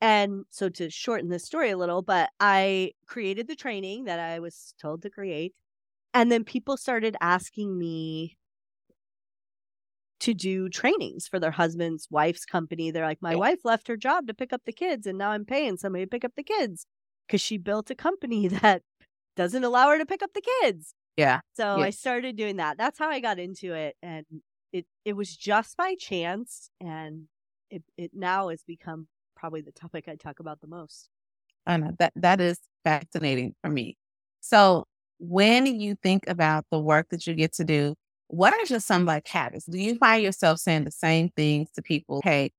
And 0.00 0.44
so 0.50 0.68
to 0.70 0.90
shorten 0.90 1.28
the 1.28 1.38
story 1.38 1.70
a 1.70 1.76
little, 1.76 2.02
but 2.02 2.30
I 2.40 2.92
created 3.06 3.48
the 3.48 3.56
training 3.56 4.04
that 4.04 4.20
I 4.20 4.38
was 4.40 4.74
told 4.78 5.02
to 5.02 5.10
create. 5.10 5.54
And 6.14 6.32
then 6.32 6.44
people 6.44 6.76
started 6.76 7.16
asking 7.20 7.78
me 7.78 8.38
to 10.20 10.34
do 10.34 10.68
trainings 10.68 11.28
for 11.28 11.38
their 11.38 11.50
husband's 11.50 12.08
wife's 12.10 12.44
company. 12.44 12.90
They're 12.90 13.04
like, 13.04 13.20
my 13.20 13.36
wife 13.36 13.64
left 13.64 13.88
her 13.88 13.96
job 13.96 14.26
to 14.26 14.34
pick 14.34 14.52
up 14.52 14.62
the 14.64 14.72
kids, 14.72 15.06
and 15.06 15.18
now 15.18 15.30
I'm 15.30 15.44
paying 15.44 15.76
somebody 15.76 16.04
to 16.04 16.10
pick 16.10 16.24
up 16.24 16.34
the 16.36 16.42
kids 16.42 16.86
because 17.26 17.40
she 17.40 17.58
built 17.58 17.90
a 17.90 17.94
company 17.94 18.48
that 18.62 18.82
doesn't 19.36 19.64
allow 19.64 19.88
her 19.90 19.98
to 19.98 20.06
pick 20.06 20.22
up 20.22 20.32
the 20.34 20.42
kids. 20.62 20.94
Yeah. 21.16 21.40
So 21.54 21.66
Yeah. 21.74 21.86
I 21.86 21.90
started 21.90 22.36
doing 22.36 22.56
that. 22.56 22.78
That's 22.78 22.98
how 22.98 23.10
I 23.10 23.20
got 23.20 23.38
into 23.40 23.74
it, 23.74 23.96
and 24.02 24.26
it 24.72 24.86
it 25.04 25.14
was 25.14 25.36
just 25.36 25.76
by 25.76 25.96
chance, 25.96 26.70
and 26.80 27.28
it 27.70 27.84
it 27.96 28.12
now 28.14 28.48
has 28.50 28.64
become 28.64 29.08
probably 29.44 29.60
the 29.60 29.72
topic 29.72 30.08
I 30.08 30.16
talk 30.16 30.40
about 30.40 30.62
the 30.62 30.66
most. 30.66 31.10
I 31.66 31.76
know 31.76 31.92
that 31.98 32.12
that 32.16 32.40
is 32.40 32.58
fascinating 32.84 33.54
for 33.62 33.70
me. 33.70 33.96
So 34.40 34.84
when 35.18 35.66
you 35.80 35.94
think 36.02 36.28
about 36.28 36.66
the 36.70 36.78
work 36.80 37.08
that 37.10 37.26
you 37.26 37.34
get 37.34 37.52
to 37.54 37.64
do, 37.64 37.94
what 38.28 38.52
are 38.54 38.64
just 38.64 38.86
some 38.86 39.04
like 39.04 39.26
habits? 39.28 39.66
Do 39.66 39.78
you 39.78 39.96
find 39.96 40.22
yourself 40.22 40.58
saying 40.58 40.84
the 40.84 40.90
same 40.90 41.30
things 41.30 41.70
to 41.72 41.82
people? 41.82 42.20
Hey, 42.24 42.50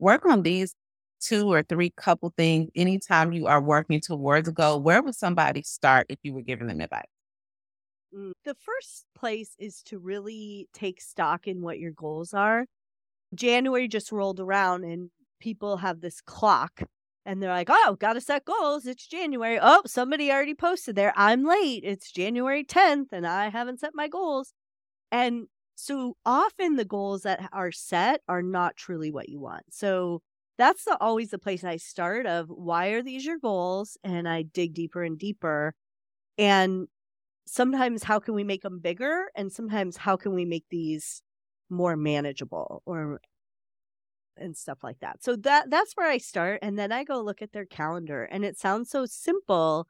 work 0.00 0.26
on 0.26 0.42
these 0.42 0.74
two 1.20 1.52
or 1.52 1.62
three 1.64 1.90
couple 1.96 2.32
things 2.36 2.70
anytime 2.76 3.32
you 3.32 3.46
are 3.46 3.62
working 3.62 4.00
towards 4.00 4.48
a 4.48 4.52
goal. 4.52 4.82
Where 4.82 5.02
would 5.02 5.16
somebody 5.16 5.62
start 5.62 6.06
if 6.10 6.18
you 6.24 6.34
were 6.34 6.42
giving 6.42 6.68
them 6.68 6.80
advice? 6.80 7.04
Mm, 8.14 8.32
The 8.44 8.54
first 8.54 9.06
place 9.14 9.54
is 9.58 9.82
to 9.84 9.98
really 9.98 10.68
take 10.72 11.00
stock 11.00 11.46
in 11.46 11.60
what 11.62 11.78
your 11.78 11.92
goals 11.92 12.32
are. 12.34 12.66
January 13.34 13.88
just 13.88 14.12
rolled 14.12 14.40
around 14.40 14.84
and 14.84 15.10
people 15.38 15.78
have 15.78 16.00
this 16.00 16.20
clock 16.20 16.82
and 17.24 17.42
they're 17.42 17.50
like, 17.50 17.68
oh, 17.70 17.96
got 18.00 18.14
to 18.14 18.20
set 18.20 18.46
goals. 18.46 18.86
It's 18.86 19.06
January. 19.06 19.58
Oh, 19.60 19.82
somebody 19.86 20.30
already 20.32 20.54
posted 20.54 20.96
there. 20.96 21.12
I'm 21.14 21.44
late. 21.44 21.82
It's 21.84 22.10
January 22.10 22.64
10th 22.64 23.08
and 23.12 23.26
I 23.26 23.48
haven't 23.50 23.80
set 23.80 23.90
my 23.94 24.08
goals. 24.08 24.54
And 25.12 25.46
so 25.74 26.16
often 26.24 26.76
the 26.76 26.84
goals 26.84 27.22
that 27.22 27.48
are 27.52 27.70
set 27.70 28.22
are 28.28 28.42
not 28.42 28.76
truly 28.76 29.10
what 29.10 29.28
you 29.28 29.40
want. 29.40 29.64
So 29.70 30.22
that's 30.56 30.84
the, 30.84 30.96
always 31.00 31.30
the 31.30 31.38
place 31.38 31.64
I 31.64 31.76
start 31.76 32.26
of 32.26 32.48
why 32.48 32.88
are 32.88 33.02
these 33.02 33.24
your 33.24 33.38
goals? 33.38 33.96
And 34.02 34.28
I 34.28 34.42
dig 34.42 34.74
deeper 34.74 35.04
and 35.04 35.18
deeper. 35.18 35.74
And 36.38 36.88
sometimes 37.46 38.02
how 38.02 38.20
can 38.20 38.34
we 38.34 38.44
make 38.44 38.62
them 38.62 38.80
bigger? 38.80 39.26
And 39.36 39.52
sometimes 39.52 39.96
how 39.98 40.16
can 40.16 40.34
we 40.34 40.44
make 40.44 40.64
these 40.70 41.22
more 41.70 41.96
manageable 41.96 42.82
or 42.86 43.20
and 44.40 44.56
stuff 44.56 44.78
like 44.82 45.00
that. 45.00 45.22
So 45.22 45.36
that 45.36 45.70
that's 45.70 45.94
where 45.94 46.08
I 46.08 46.18
start 46.18 46.60
and 46.62 46.78
then 46.78 46.92
I 46.92 47.04
go 47.04 47.20
look 47.20 47.42
at 47.42 47.52
their 47.52 47.66
calendar 47.66 48.24
and 48.24 48.44
it 48.44 48.58
sounds 48.58 48.90
so 48.90 49.06
simple 49.06 49.88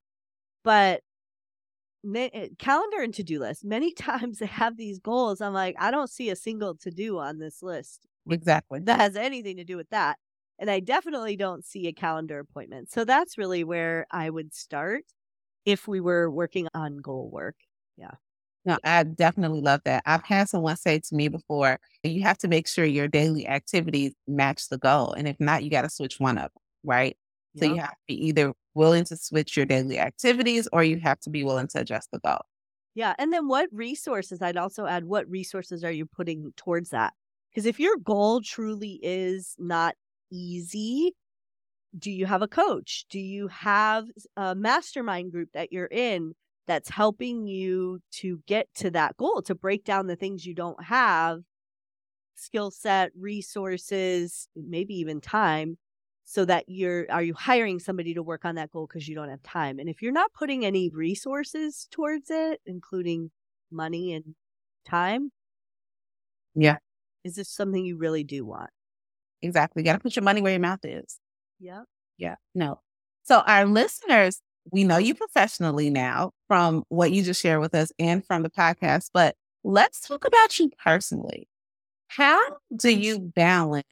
but 0.64 1.02
eh, 2.14 2.48
calendar 2.58 3.00
and 3.02 3.14
to-do 3.14 3.38
list 3.40 3.64
many 3.64 3.92
times 3.94 4.38
they 4.38 4.46
have 4.46 4.76
these 4.76 4.98
goals 4.98 5.40
I'm 5.40 5.52
like 5.52 5.76
I 5.78 5.90
don't 5.90 6.10
see 6.10 6.30
a 6.30 6.36
single 6.36 6.74
to-do 6.76 7.18
on 7.18 7.38
this 7.38 7.62
list 7.62 8.06
Exactly. 8.30 8.86
that 8.86 9.00
has 9.00 9.16
anything 9.16 9.56
to 9.58 9.64
do 9.64 9.76
with 9.76 9.90
that 9.90 10.18
and 10.58 10.70
I 10.70 10.80
definitely 10.80 11.36
don't 11.36 11.64
see 11.64 11.88
a 11.88 11.92
calendar 11.92 12.38
appointment. 12.40 12.90
So 12.90 13.04
that's 13.04 13.38
really 13.38 13.64
where 13.64 14.06
I 14.10 14.30
would 14.30 14.54
start 14.54 15.04
if 15.66 15.88
we 15.88 16.00
were 16.00 16.30
working 16.30 16.68
on 16.74 16.98
goal 16.98 17.30
work. 17.30 17.56
No, 18.68 18.78
I 18.84 19.02
definitely 19.02 19.62
love 19.62 19.80
that. 19.86 20.02
I've 20.04 20.22
had 20.22 20.50
someone 20.50 20.76
say 20.76 20.98
to 20.98 21.14
me 21.14 21.28
before, 21.28 21.80
you 22.02 22.20
have 22.20 22.36
to 22.38 22.48
make 22.48 22.68
sure 22.68 22.84
your 22.84 23.08
daily 23.08 23.48
activities 23.48 24.12
match 24.26 24.68
the 24.68 24.76
goal. 24.76 25.12
And 25.12 25.26
if 25.26 25.40
not, 25.40 25.64
you 25.64 25.70
got 25.70 25.82
to 25.82 25.88
switch 25.88 26.20
one 26.20 26.36
up, 26.36 26.52
right? 26.84 27.16
So 27.56 27.64
you 27.64 27.76
have 27.76 27.92
to 27.92 27.96
be 28.06 28.26
either 28.26 28.52
willing 28.74 29.04
to 29.04 29.16
switch 29.16 29.56
your 29.56 29.64
daily 29.64 29.98
activities 29.98 30.68
or 30.70 30.84
you 30.84 31.00
have 31.00 31.18
to 31.20 31.30
be 31.30 31.44
willing 31.44 31.66
to 31.68 31.80
adjust 31.80 32.10
the 32.12 32.18
goal. 32.18 32.42
Yeah. 32.94 33.14
And 33.18 33.32
then 33.32 33.48
what 33.48 33.70
resources, 33.72 34.42
I'd 34.42 34.58
also 34.58 34.84
add, 34.84 35.04
what 35.04 35.26
resources 35.30 35.82
are 35.82 35.90
you 35.90 36.04
putting 36.04 36.52
towards 36.58 36.90
that? 36.90 37.14
Because 37.50 37.64
if 37.64 37.80
your 37.80 37.96
goal 37.96 38.42
truly 38.42 39.00
is 39.02 39.54
not 39.58 39.94
easy, 40.30 41.14
do 41.98 42.10
you 42.10 42.26
have 42.26 42.42
a 42.42 42.48
coach? 42.48 43.06
Do 43.08 43.18
you 43.18 43.48
have 43.48 44.04
a 44.36 44.54
mastermind 44.54 45.32
group 45.32 45.48
that 45.54 45.72
you're 45.72 45.86
in 45.86 46.34
that's 46.68 46.88
helping 46.90 47.48
you 47.48 48.00
to 48.12 48.40
get 48.46 48.68
to 48.76 48.90
that 48.92 49.16
goal, 49.16 49.42
to 49.42 49.54
break 49.56 49.84
down 49.84 50.06
the 50.06 50.14
things 50.16 50.46
you 50.46 50.54
don't 50.54 50.80
have, 50.84 51.40
skill 52.36 52.70
set, 52.70 53.10
resources, 53.18 54.48
maybe 54.54 54.94
even 54.94 55.20
time, 55.20 55.76
so 56.24 56.44
that 56.44 56.64
you're 56.68 57.10
are 57.10 57.22
you 57.22 57.34
hiring 57.34 57.80
somebody 57.80 58.14
to 58.14 58.22
work 58.22 58.44
on 58.44 58.54
that 58.56 58.70
goal 58.70 58.86
because 58.86 59.08
you 59.08 59.16
don't 59.16 59.30
have 59.30 59.42
time? 59.42 59.80
And 59.80 59.88
if 59.88 60.02
you're 60.02 60.12
not 60.12 60.32
putting 60.34 60.64
any 60.64 60.90
resources 60.90 61.88
towards 61.90 62.30
it, 62.30 62.60
including 62.66 63.32
money 63.72 64.12
and 64.12 64.36
time, 64.86 65.32
Yeah. 66.54 66.78
is 67.24 67.34
this 67.36 67.48
something 67.48 67.84
you 67.84 67.96
really 67.96 68.24
do 68.24 68.44
want? 68.44 68.70
Exactly. 69.42 69.82
You 69.82 69.84
got 69.84 69.94
to 69.94 69.98
put 70.00 70.16
your 70.16 70.22
money 70.24 70.42
where 70.42 70.52
your 70.52 70.60
mouth 70.60 70.84
is. 70.84 71.18
Yeah. 71.60 71.82
Yeah. 72.18 72.36
No. 72.54 72.80
So 73.22 73.40
our 73.40 73.66
listeners, 73.66 74.40
we 74.72 74.84
know 74.84 74.98
you 74.98 75.14
professionally 75.14 75.90
now 75.90 76.32
from 76.48 76.84
what 76.88 77.12
you 77.12 77.22
just 77.22 77.40
shared 77.40 77.60
with 77.60 77.74
us 77.74 77.92
and 77.98 78.24
from 78.24 78.42
the 78.42 78.50
podcast, 78.50 79.10
but 79.12 79.34
let's 79.64 80.00
talk 80.00 80.24
about 80.26 80.58
you 80.58 80.70
personally. 80.82 81.48
How 82.08 82.40
do 82.74 82.88
mm-hmm. 82.88 83.00
you 83.00 83.18
balance 83.20 83.84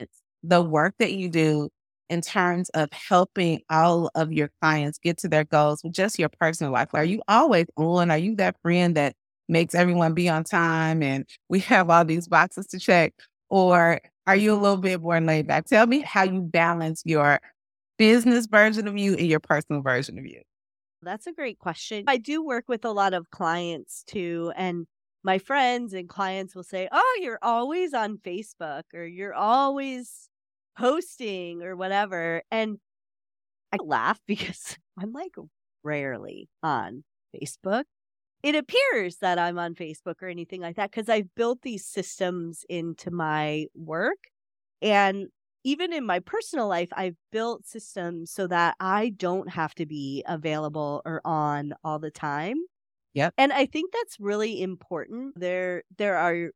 the 0.42 0.62
work 0.62 0.94
that 0.98 1.12
you 1.12 1.28
do 1.28 1.68
in 2.08 2.20
terms 2.20 2.68
of 2.70 2.88
helping 2.92 3.60
all 3.68 4.10
of 4.14 4.32
your 4.32 4.50
clients 4.60 4.98
get 4.98 5.18
to 5.18 5.28
their 5.28 5.44
goals 5.44 5.82
with 5.82 5.92
just 5.92 6.18
your 6.18 6.30
personal 6.40 6.72
life? 6.72 6.88
Are 6.94 7.04
you 7.04 7.22
always 7.28 7.66
on? 7.76 8.10
Are 8.10 8.18
you 8.18 8.36
that 8.36 8.56
friend 8.62 8.96
that 8.96 9.14
makes 9.48 9.74
everyone 9.74 10.14
be 10.14 10.28
on 10.28 10.44
time 10.44 11.02
and 11.02 11.26
we 11.48 11.60
have 11.60 11.90
all 11.90 12.04
these 12.04 12.28
boxes 12.28 12.66
to 12.68 12.78
check? 12.78 13.14
Or 13.48 14.00
are 14.26 14.36
you 14.36 14.52
a 14.52 14.58
little 14.58 14.76
bit 14.76 15.00
more 15.00 15.20
laid 15.20 15.46
back? 15.46 15.66
Tell 15.66 15.86
me 15.86 16.00
how 16.00 16.24
you 16.24 16.40
balance 16.40 17.02
your 17.04 17.40
business 17.98 18.46
version 18.46 18.88
of 18.88 18.96
you 18.96 19.14
and 19.14 19.26
your 19.26 19.40
personal 19.40 19.82
version 19.82 20.18
of 20.18 20.26
you. 20.26 20.42
That's 21.06 21.26
a 21.26 21.32
great 21.32 21.58
question. 21.58 22.04
I 22.06 22.16
do 22.18 22.44
work 22.44 22.64
with 22.68 22.84
a 22.84 22.90
lot 22.90 23.14
of 23.14 23.30
clients 23.30 24.02
too. 24.06 24.52
And 24.56 24.86
my 25.22 25.38
friends 25.38 25.94
and 25.94 26.08
clients 26.08 26.54
will 26.54 26.64
say, 26.64 26.88
Oh, 26.92 27.18
you're 27.22 27.38
always 27.42 27.94
on 27.94 28.18
Facebook 28.18 28.82
or 28.92 29.04
you're 29.04 29.34
always 29.34 30.28
posting 30.76 31.62
or 31.62 31.76
whatever. 31.76 32.42
And 32.50 32.78
I 33.72 33.78
laugh 33.82 34.20
because 34.26 34.76
I'm 35.00 35.12
like 35.12 35.34
rarely 35.82 36.48
on 36.62 37.04
Facebook. 37.34 37.84
It 38.42 38.54
appears 38.54 39.16
that 39.18 39.38
I'm 39.38 39.58
on 39.58 39.74
Facebook 39.74 40.22
or 40.22 40.28
anything 40.28 40.60
like 40.60 40.76
that 40.76 40.90
because 40.90 41.08
I've 41.08 41.34
built 41.34 41.62
these 41.62 41.86
systems 41.86 42.64
into 42.68 43.10
my 43.10 43.66
work. 43.74 44.18
And 44.82 45.28
even 45.66 45.92
in 45.92 46.06
my 46.06 46.20
personal 46.20 46.68
life, 46.68 46.90
I've 46.92 47.16
built 47.32 47.66
systems 47.66 48.30
so 48.30 48.46
that 48.46 48.76
I 48.78 49.08
don't 49.08 49.48
have 49.48 49.74
to 49.74 49.84
be 49.84 50.22
available 50.28 51.02
or 51.04 51.20
on 51.24 51.74
all 51.82 51.98
the 51.98 52.12
time. 52.12 52.58
Yep. 53.14 53.34
And 53.36 53.52
I 53.52 53.66
think 53.66 53.92
that's 53.92 54.20
really 54.20 54.62
important. 54.62 55.34
There 55.40 55.82
there 55.98 56.18
are 56.18 56.50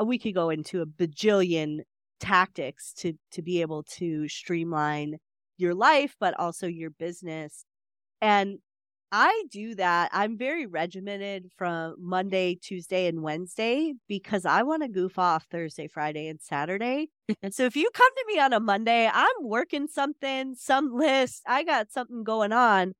uh, 0.00 0.04
we 0.04 0.20
could 0.20 0.34
go 0.34 0.50
into 0.50 0.82
a 0.82 0.86
bajillion 0.86 1.80
tactics 2.20 2.92
to 2.98 3.14
to 3.32 3.42
be 3.42 3.60
able 3.60 3.82
to 3.82 4.28
streamline 4.28 5.18
your 5.56 5.74
life 5.74 6.14
but 6.20 6.38
also 6.38 6.68
your 6.68 6.90
business. 6.90 7.64
And 8.20 8.60
I 9.14 9.44
do 9.50 9.74
that. 9.74 10.08
I'm 10.10 10.38
very 10.38 10.64
regimented 10.64 11.50
from 11.58 11.96
Monday, 11.98 12.54
Tuesday, 12.54 13.06
and 13.06 13.22
Wednesday 13.22 13.92
because 14.08 14.46
I 14.46 14.62
want 14.62 14.82
to 14.82 14.88
goof 14.88 15.18
off 15.18 15.44
Thursday, 15.50 15.86
Friday, 15.86 16.28
and 16.28 16.40
Saturday. 16.40 17.08
and 17.42 17.52
so 17.54 17.64
if 17.64 17.76
you 17.76 17.90
come 17.92 18.10
to 18.16 18.24
me 18.26 18.40
on 18.40 18.54
a 18.54 18.60
Monday, 18.60 19.10
I'm 19.12 19.26
working 19.42 19.86
something, 19.86 20.54
some 20.54 20.94
list, 20.94 21.42
I 21.46 21.62
got 21.62 21.92
something 21.92 22.24
going 22.24 22.52
on. 22.52 22.94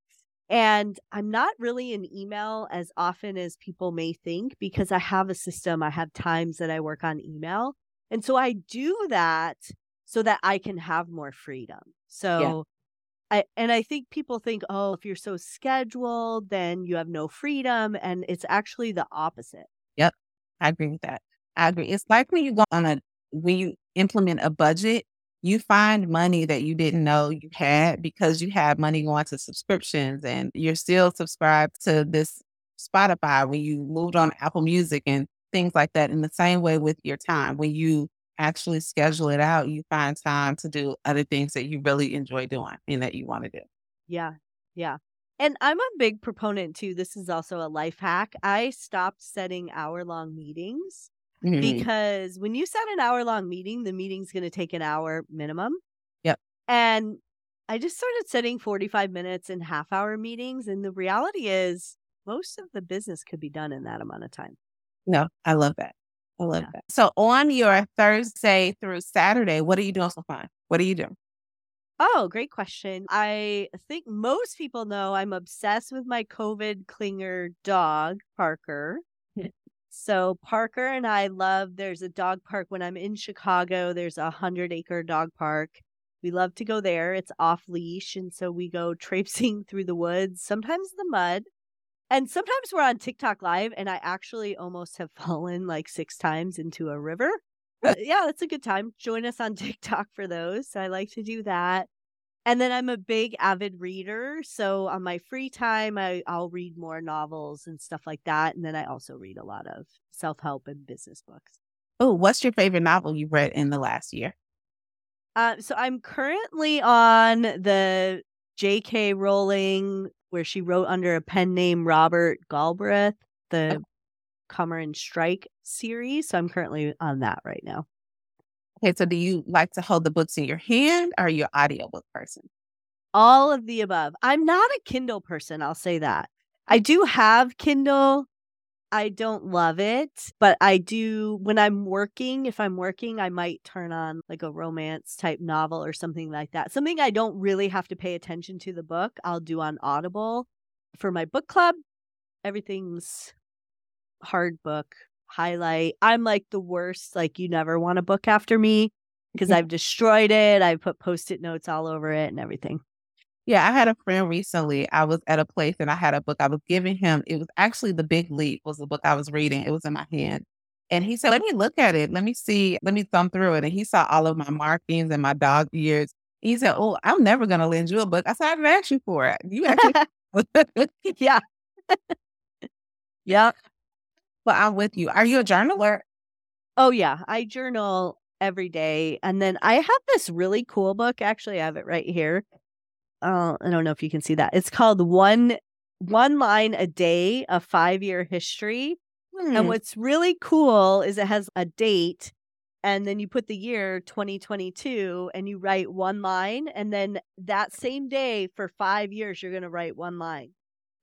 And 0.51 1.01
I'm 1.13 1.31
not 1.31 1.55
really 1.59 1.95
in 1.95 2.05
email 2.15 2.69
as 2.71 2.93
often 2.99 3.39
as 3.39 3.57
people 3.57 3.91
may 3.91 4.13
think 4.13 4.55
because 4.61 4.93
I 4.93 4.99
have 4.99 5.31
a 5.31 5.35
system. 5.35 5.83
I 5.83 5.89
have 5.89 6.13
times 6.13 6.59
that 6.59 6.71
I 6.71 6.81
work 6.81 7.05
on 7.05 7.21
email. 7.21 7.75
And 8.11 8.23
so 8.23 8.37
I 8.37 8.53
do 8.53 9.07
that 9.09 9.57
so 10.05 10.23
that 10.23 10.41
I 10.43 10.59
can 10.59 10.77
have 10.77 11.09
more 11.09 11.33
freedom. 11.33 11.81
So 12.09 12.39
I, 13.33 13.45
and 13.57 13.73
I 13.73 13.83
think 13.83 14.11
people 14.11 14.39
think, 14.39 14.63
oh, 14.69 14.93
if 14.93 15.07
you're 15.07 15.17
so 15.17 15.39
scheduled, 15.39 16.51
then 16.51 16.85
you 16.85 16.97
have 16.97 17.09
no 17.09 17.29
freedom. 17.29 17.97
And 18.01 18.27
it's 18.29 18.45
actually 18.47 18.93
the 18.93 19.07
opposite. 19.11 19.67
Yep. 19.97 20.13
I 20.61 20.69
agree 20.69 20.89
with 20.89 21.01
that. 21.01 21.23
I 21.57 21.69
agree. 21.69 21.87
It's 21.87 22.05
like 22.11 22.31
when 22.31 22.45
you 22.45 22.53
go 22.53 22.65
on 22.71 22.85
a, 22.85 23.01
when 23.31 23.57
you 23.57 23.75
implement 23.95 24.41
a 24.43 24.51
budget, 24.51 25.07
you 25.41 25.59
find 25.59 26.09
money 26.09 26.45
that 26.45 26.63
you 26.63 26.75
didn't 26.75 27.03
know 27.03 27.31
you 27.31 27.49
had 27.55 28.03
because 28.03 28.43
you 28.43 28.51
have 28.51 28.79
money 28.79 29.03
going 29.03 29.25
to 29.25 29.39
subscriptions 29.39 30.25
and 30.25 30.51
you're 30.55 30.75
still 30.75 31.11
subscribed 31.11 31.83
to 31.85 32.05
this 32.07 32.43
Spotify 32.79 33.49
when 33.49 33.63
you 33.63 33.83
moved 33.83 34.15
on 34.15 34.33
Apple 34.41 34.61
Music 34.61 35.03
and 35.07 35.27
things 35.53 35.75
like 35.75 35.95
that. 35.95 36.11
In 36.11 36.21
the 36.21 36.31
same 36.33 36.61
way 36.61 36.77
with 36.77 36.99
your 37.03 37.17
time, 37.17 37.57
when 37.57 37.75
you 37.75 38.09
actually 38.43 38.81
schedule 38.81 39.29
it 39.29 39.41
out, 39.41 39.69
you 39.69 39.83
find 39.89 40.17
time 40.17 40.57
to 40.57 40.69
do 40.69 40.97
other 41.05 41.25
things 41.25 41.53
that 41.53 41.67
you 41.67 41.81
really 41.85 42.15
enjoy 42.15 42.47
doing 42.47 42.77
and 42.89 43.03
that 43.03 43.15
you 43.15 43.25
want 43.25 43.45
to 43.45 43.51
do. 43.51 43.61
Yeah. 44.09 44.33
Yeah. 44.75 44.99
And 45.39 45.57
I'm 45.61 45.79
a 45.79 45.99
big 45.99 46.21
proponent 46.21 46.77
too. 46.77 46.95
This 46.95 47.17
is 47.17 47.29
also 47.29 47.61
a 47.61 47.69
life 47.69 47.99
hack. 47.99 48.35
I 48.43 48.71
stopped 48.71 49.23
setting 49.23 49.71
hour 49.73 50.05
long 50.05 50.35
meetings 50.35 51.11
mm-hmm. 51.45 51.61
because 51.61 52.39
when 52.39 52.55
you 52.55 52.67
set 52.67 52.87
an 52.93 53.01
hour 53.01 53.25
long 53.25 53.49
meeting, 53.49 53.85
the 53.85 53.93
meeting's 53.93 54.33
going 54.33 54.45
to 54.45 54.51
take 54.51 54.73
an 54.73 54.83
hour 54.83 55.25
minimum. 55.31 55.75
Yep. 56.25 56.39
And 56.69 57.19
I 57.69 57.79
just 57.79 57.97
started 57.97 58.25
setting 58.27 58.59
45 58.59 59.11
minutes 59.11 59.51
and 59.51 59.63
half 59.65 59.93
hour 59.93 60.19
meetings. 60.19 60.69
And 60.69 60.85
the 60.85 60.93
reality 60.93 61.47
is, 61.47 61.97
most 62.27 62.59
of 62.59 62.67
the 62.73 62.83
business 62.83 63.25
could 63.25 63.41
be 63.41 63.51
done 63.51 63.73
in 63.73 63.85
that 63.85 64.01
amount 64.01 64.25
of 64.25 64.31
time. 64.31 64.57
No, 65.07 65.29
I 65.45 65.55
love 65.55 65.75
that. 65.79 65.95
I 66.43 66.45
love 66.45 66.63
yeah. 66.63 66.71
that. 66.75 66.85
So 66.89 67.11
on 67.17 67.51
your 67.51 67.87
Thursday 67.97 68.77
through 68.81 69.01
Saturday, 69.01 69.61
what 69.61 69.79
are 69.79 69.83
you 69.83 69.93
doing 69.93 70.11
so 70.11 70.23
fun? 70.23 70.49
What 70.69 70.81
are 70.81 70.85
you 70.85 70.95
doing? 70.95 71.17
Oh, 72.01 72.27
great 72.29 72.51
question. 72.51 73.07
I 73.11 73.69
think 73.87 74.07
most 74.09 74.59
people 74.59 74.87
know 74.87 75.15
I'm 75.15 75.33
obsessed 75.33 75.93
with 75.93 76.05
my 76.05 76.25
COVID 76.25 76.87
clinger 76.87 77.51
dog, 77.63 78.19
Parker. 78.37 78.99
so 79.91 80.37
Parker 80.43 80.87
and 80.87 81.07
I 81.07 81.29
love 81.29 81.77
there's 81.77 82.03
a 82.03 82.09
dog 82.09 82.41
park 82.43 82.67
when 82.71 82.83
I'm 82.83 82.97
in 82.97 83.15
Chicago, 83.15 83.93
there's 83.93 84.19
a 84.19 84.31
hundred 84.31 84.73
acre 84.73 85.05
dog 85.05 85.29
park. 85.39 85.71
We 86.25 86.33
love 86.33 86.55
to 86.57 86.65
go 86.65 86.81
there. 86.81 87.15
It's 87.15 87.33
off 87.39 87.63
leash. 87.69 88.17
And 88.17 88.33
so 88.33 88.51
we 88.51 88.69
go 88.69 88.95
traipsing 88.97 89.65
through 89.65 89.85
the 89.85 89.95
woods, 89.95 90.43
sometimes 90.43 90.91
the 90.97 91.07
mud, 91.09 91.45
and 92.13 92.29
sometimes 92.29 92.69
we're 92.71 92.83
on 92.83 92.99
TikTok 92.99 93.41
live 93.41 93.73
and 93.75 93.89
I 93.89 93.99
actually 94.03 94.55
almost 94.55 94.99
have 94.99 95.11
fallen 95.17 95.67
like 95.67 95.89
six 95.89 96.19
times 96.19 96.59
into 96.59 96.91
a 96.91 97.01
river. 97.01 97.31
yeah, 97.99 98.25
that's 98.27 98.43
a 98.43 98.47
good 98.47 98.63
time. 98.63 98.93
Join 98.99 99.25
us 99.25 99.41
on 99.41 99.55
TikTok 99.57 100.09
for 100.13 100.29
those. 100.29 100.77
I 100.77 100.89
like 100.89 101.11
to 101.13 101.23
do 101.23 101.43
that. 101.45 101.89
And 102.45 102.61
then 102.61 102.71
I'm 102.71 102.89
a 102.89 102.99
big 102.99 103.35
avid 103.39 103.81
reader. 103.81 104.41
So 104.43 104.89
on 104.89 105.03
my 105.03 105.19
free 105.19 105.49
time, 105.49 105.97
I, 105.97 106.23
I'll 106.27 106.51
read 106.51 106.77
more 106.77 107.01
novels 107.01 107.67
and 107.67 107.81
stuff 107.81 108.03
like 108.07 108.21
that. 108.25 108.57
And 108.57 108.65
then 108.65 108.77
I 108.77 108.85
also 108.85 109.15
read 109.15 109.39
a 109.39 109.45
lot 109.45 109.67
of 109.67 109.87
self 110.11 110.41
help 110.41 110.69
and 110.69 110.85
business 110.87 111.23
books. 111.27 111.61
Oh, 111.99 112.13
what's 112.13 112.45
your 112.45 112.53
favorite 112.53 112.83
novel 112.83 113.17
you 113.17 113.29
read 113.29 113.53
in 113.53 113.71
the 113.71 113.79
last 113.79 114.13
year? 114.13 114.35
Uh, 115.35 115.57
so 115.61 115.75
I'm 115.79 116.01
currently 116.01 116.83
on 116.83 117.43
the 117.43 118.23
J.K. 118.57 119.15
Rowling 119.15 120.11
where 120.33 120.45
she 120.45 120.63
wrote 120.63 120.87
under 120.87 121.15
a 121.15 121.21
pen 121.21 121.53
name 121.53 121.87
Robert 121.87 122.39
Galbraith, 122.51 123.15
oh. 123.15 123.27
the 123.51 123.77
oh. 123.79 123.85
Cormoran 124.49 124.95
Strike 124.95 125.47
series. 125.63 126.29
So 126.29 126.39
I'm 126.39 126.49
currently 126.49 126.95
on 127.01 127.21
that 127.21 127.41
right 127.45 127.63
now. 127.63 127.87
Okay, 128.83 128.95
so 128.97 129.05
do 129.05 129.15
you 129.15 129.45
like 129.47 129.71
to 129.73 129.83
hold 129.83 130.05
the 130.05 130.11
books 130.11 130.37
in 130.39 130.45
your 130.45 130.57
hand 130.57 131.13
or 131.19 131.25
are 131.25 131.31
you 131.31 131.45
an 131.45 131.65
audiobook 131.65 132.05
person? 132.15 132.49
All 133.15 133.53
of 133.53 133.67
the 133.67 133.83
above. 133.83 134.15
I'm 134.23 134.45
not 134.45 134.71
a 134.71 134.81
Kindle 134.87 135.21
person, 135.21 135.63
I'll 135.63 135.75
say 135.75 135.99
that. 135.99 136.31
I 136.67 136.79
do 136.79 137.05
have 137.05 137.59
Kindle, 137.59 138.25
I 138.93 139.09
don't 139.09 139.47
love 139.47 139.81
it, 139.81 140.33
but 140.39 140.59
I 140.61 140.77
do 140.77 141.39
when 141.43 141.59
I'm 141.59 141.87
working, 141.87 142.45
if 142.45 142.61
I'm 142.61 142.77
working, 142.77 143.19
I 143.19 143.31
might 143.31 143.65
turn 143.65 143.91
on 143.91 144.21
like 144.29 144.43
a 144.43 144.53
romance 144.53 145.17
type 145.17 145.41
novel 145.41 145.83
or 145.83 145.95
something 145.95 146.31
like 146.31 146.51
that. 146.53 146.71
Something 146.73 147.01
I 147.01 147.09
don't 147.09 147.35
really 147.41 147.69
have 147.69 147.89
to 147.89 147.97
pay 147.97 148.15
attention 148.15 148.59
to 148.61 148.73
the 148.75 148.83
book, 148.83 149.19
I'll 149.25 149.41
do 149.41 149.61
on 149.63 149.79
Audible. 149.83 150.47
For 150.99 151.11
my 151.11 151.25
book 151.25 151.49
club, 151.49 151.75
everything's 152.45 153.33
hard 154.23 154.59
book, 154.63 154.95
highlight. 155.25 155.95
I'm 156.03 156.23
like 156.23 156.45
the 156.51 156.61
worst, 156.61 157.17
like 157.17 157.39
you 157.39 157.49
never 157.49 157.81
want 157.81 157.99
a 157.99 158.03
book 158.03 158.29
after 158.29 158.59
me 158.59 158.93
because 159.33 159.51
I've 159.51 159.69
destroyed 159.69 160.31
it. 160.31 160.61
I've 160.61 160.83
put 160.83 160.99
post-it 160.99 161.41
notes 161.41 161.67
all 161.67 161.87
over 161.87 162.13
it 162.13 162.29
and 162.29 162.39
everything. 162.39 162.81
Yeah, 163.47 163.67
I 163.69 163.73
had 163.73 163.89
a 163.89 163.97
friend 164.05 164.29
recently. 164.29 164.91
I 164.93 165.05
was 165.05 165.21
at 165.27 165.39
a 165.41 165.45
place 165.45 165.75
and 165.81 165.91
I 165.91 165.97
had 165.97 166.15
a 166.15 166.21
book 166.21 166.37
I 166.41 166.47
was 166.47 166.61
giving 166.69 166.97
him. 166.97 167.23
It 167.27 167.39
was 167.39 167.49
actually 167.57 167.93
The 167.93 168.05
Big 168.05 168.31
Leap 168.31 168.63
was 168.65 168.79
the 168.79 168.87
book 168.87 169.01
I 169.05 169.15
was 169.15 169.31
reading. 169.33 169.63
It 169.65 169.73
was 169.73 169.85
in 169.85 169.93
my 169.95 170.07
hand. 170.13 170.45
And 170.91 171.05
he 171.05 171.17
said, 171.17 171.31
Let 171.31 171.43
me 171.43 171.53
look 171.53 171.77
at 171.79 171.95
it. 171.97 172.13
Let 172.13 172.23
me 172.25 172.35
see. 172.35 172.79
Let 172.83 172.95
me 172.95 173.03
thumb 173.05 173.31
through 173.31 173.55
it. 173.55 173.65
And 173.65 173.73
he 173.73 173.85
saw 173.85 174.07
all 174.11 174.27
of 174.27 174.37
my 174.37 174.51
markings 174.51 175.11
and 175.11 175.23
my 175.23 175.33
dog 175.35 175.69
ears. 175.73 176.13
He 176.41 176.57
said, 176.57 176.75
Oh, 176.77 176.99
I'm 177.03 177.25
never 177.25 177.47
gonna 177.47 177.67
lend 177.67 177.91
you 177.91 178.01
a 178.01 178.07
book. 178.07 178.25
I 178.29 178.35
said, 178.35 178.47
I 178.47 178.55
didn't 178.55 178.67
ask 178.67 178.91
you 178.91 179.01
for 179.05 179.27
it. 179.27 179.39
You 179.49 179.67
actually 179.67 179.95
Yeah. 181.19 181.41
yeah. 183.25 183.53
Well, 184.45 184.57
I'm 184.69 184.75
with 184.77 184.97
you. 184.97 185.09
Are 185.11 185.25
you 185.27 185.41
a 185.41 185.45
journaler? 185.45 186.01
Oh 186.77 186.91
yeah. 186.91 187.21
I 187.29 187.45
journal 187.45 188.19
every 188.41 188.69
day. 188.69 189.19
And 189.23 189.43
then 189.43 189.59
I 189.63 189.75
have 189.77 189.87
this 190.09 190.31
really 190.31 190.65
cool 190.65 190.95
book. 190.95 191.23
Actually, 191.23 191.61
I 191.61 191.67
have 191.67 191.77
it 191.77 191.87
right 191.87 192.07
here 192.07 192.45
uh, 193.23 193.57
I 193.61 193.71
don't 193.71 193.85
know 193.85 193.91
if 193.91 194.03
you 194.03 194.11
can 194.11 194.21
see 194.21 194.35
that. 194.35 194.51
It's 194.53 194.71
called 194.71 195.01
One 195.01 195.57
One 195.99 196.39
Line 196.39 196.75
a 196.75 196.87
Day, 196.87 197.45
a 197.49 197.61
five 197.61 198.03
year 198.03 198.25
history. 198.25 198.97
Hmm. 199.37 199.57
And 199.57 199.69
what's 199.69 199.97
really 199.97 200.37
cool 200.41 201.03
is 201.03 201.19
it 201.19 201.27
has 201.27 201.49
a 201.57 201.65
date 201.65 202.33
and 202.85 203.07
then 203.07 203.19
you 203.19 203.29
put 203.29 203.47
the 203.47 203.57
year 203.57 204.01
2022 204.01 205.31
and 205.35 205.49
you 205.49 205.59
write 205.59 205.93
one 205.93 206.21
line 206.21 206.69
and 206.69 206.93
then 206.93 207.21
that 207.39 207.73
same 207.73 208.09
day 208.09 208.49
for 208.57 208.69
5 208.69 209.13
years 209.13 209.43
you're 209.43 209.53
going 209.53 209.63
to 209.63 209.71
write 209.71 209.97
one 209.97 210.19
line. 210.19 210.51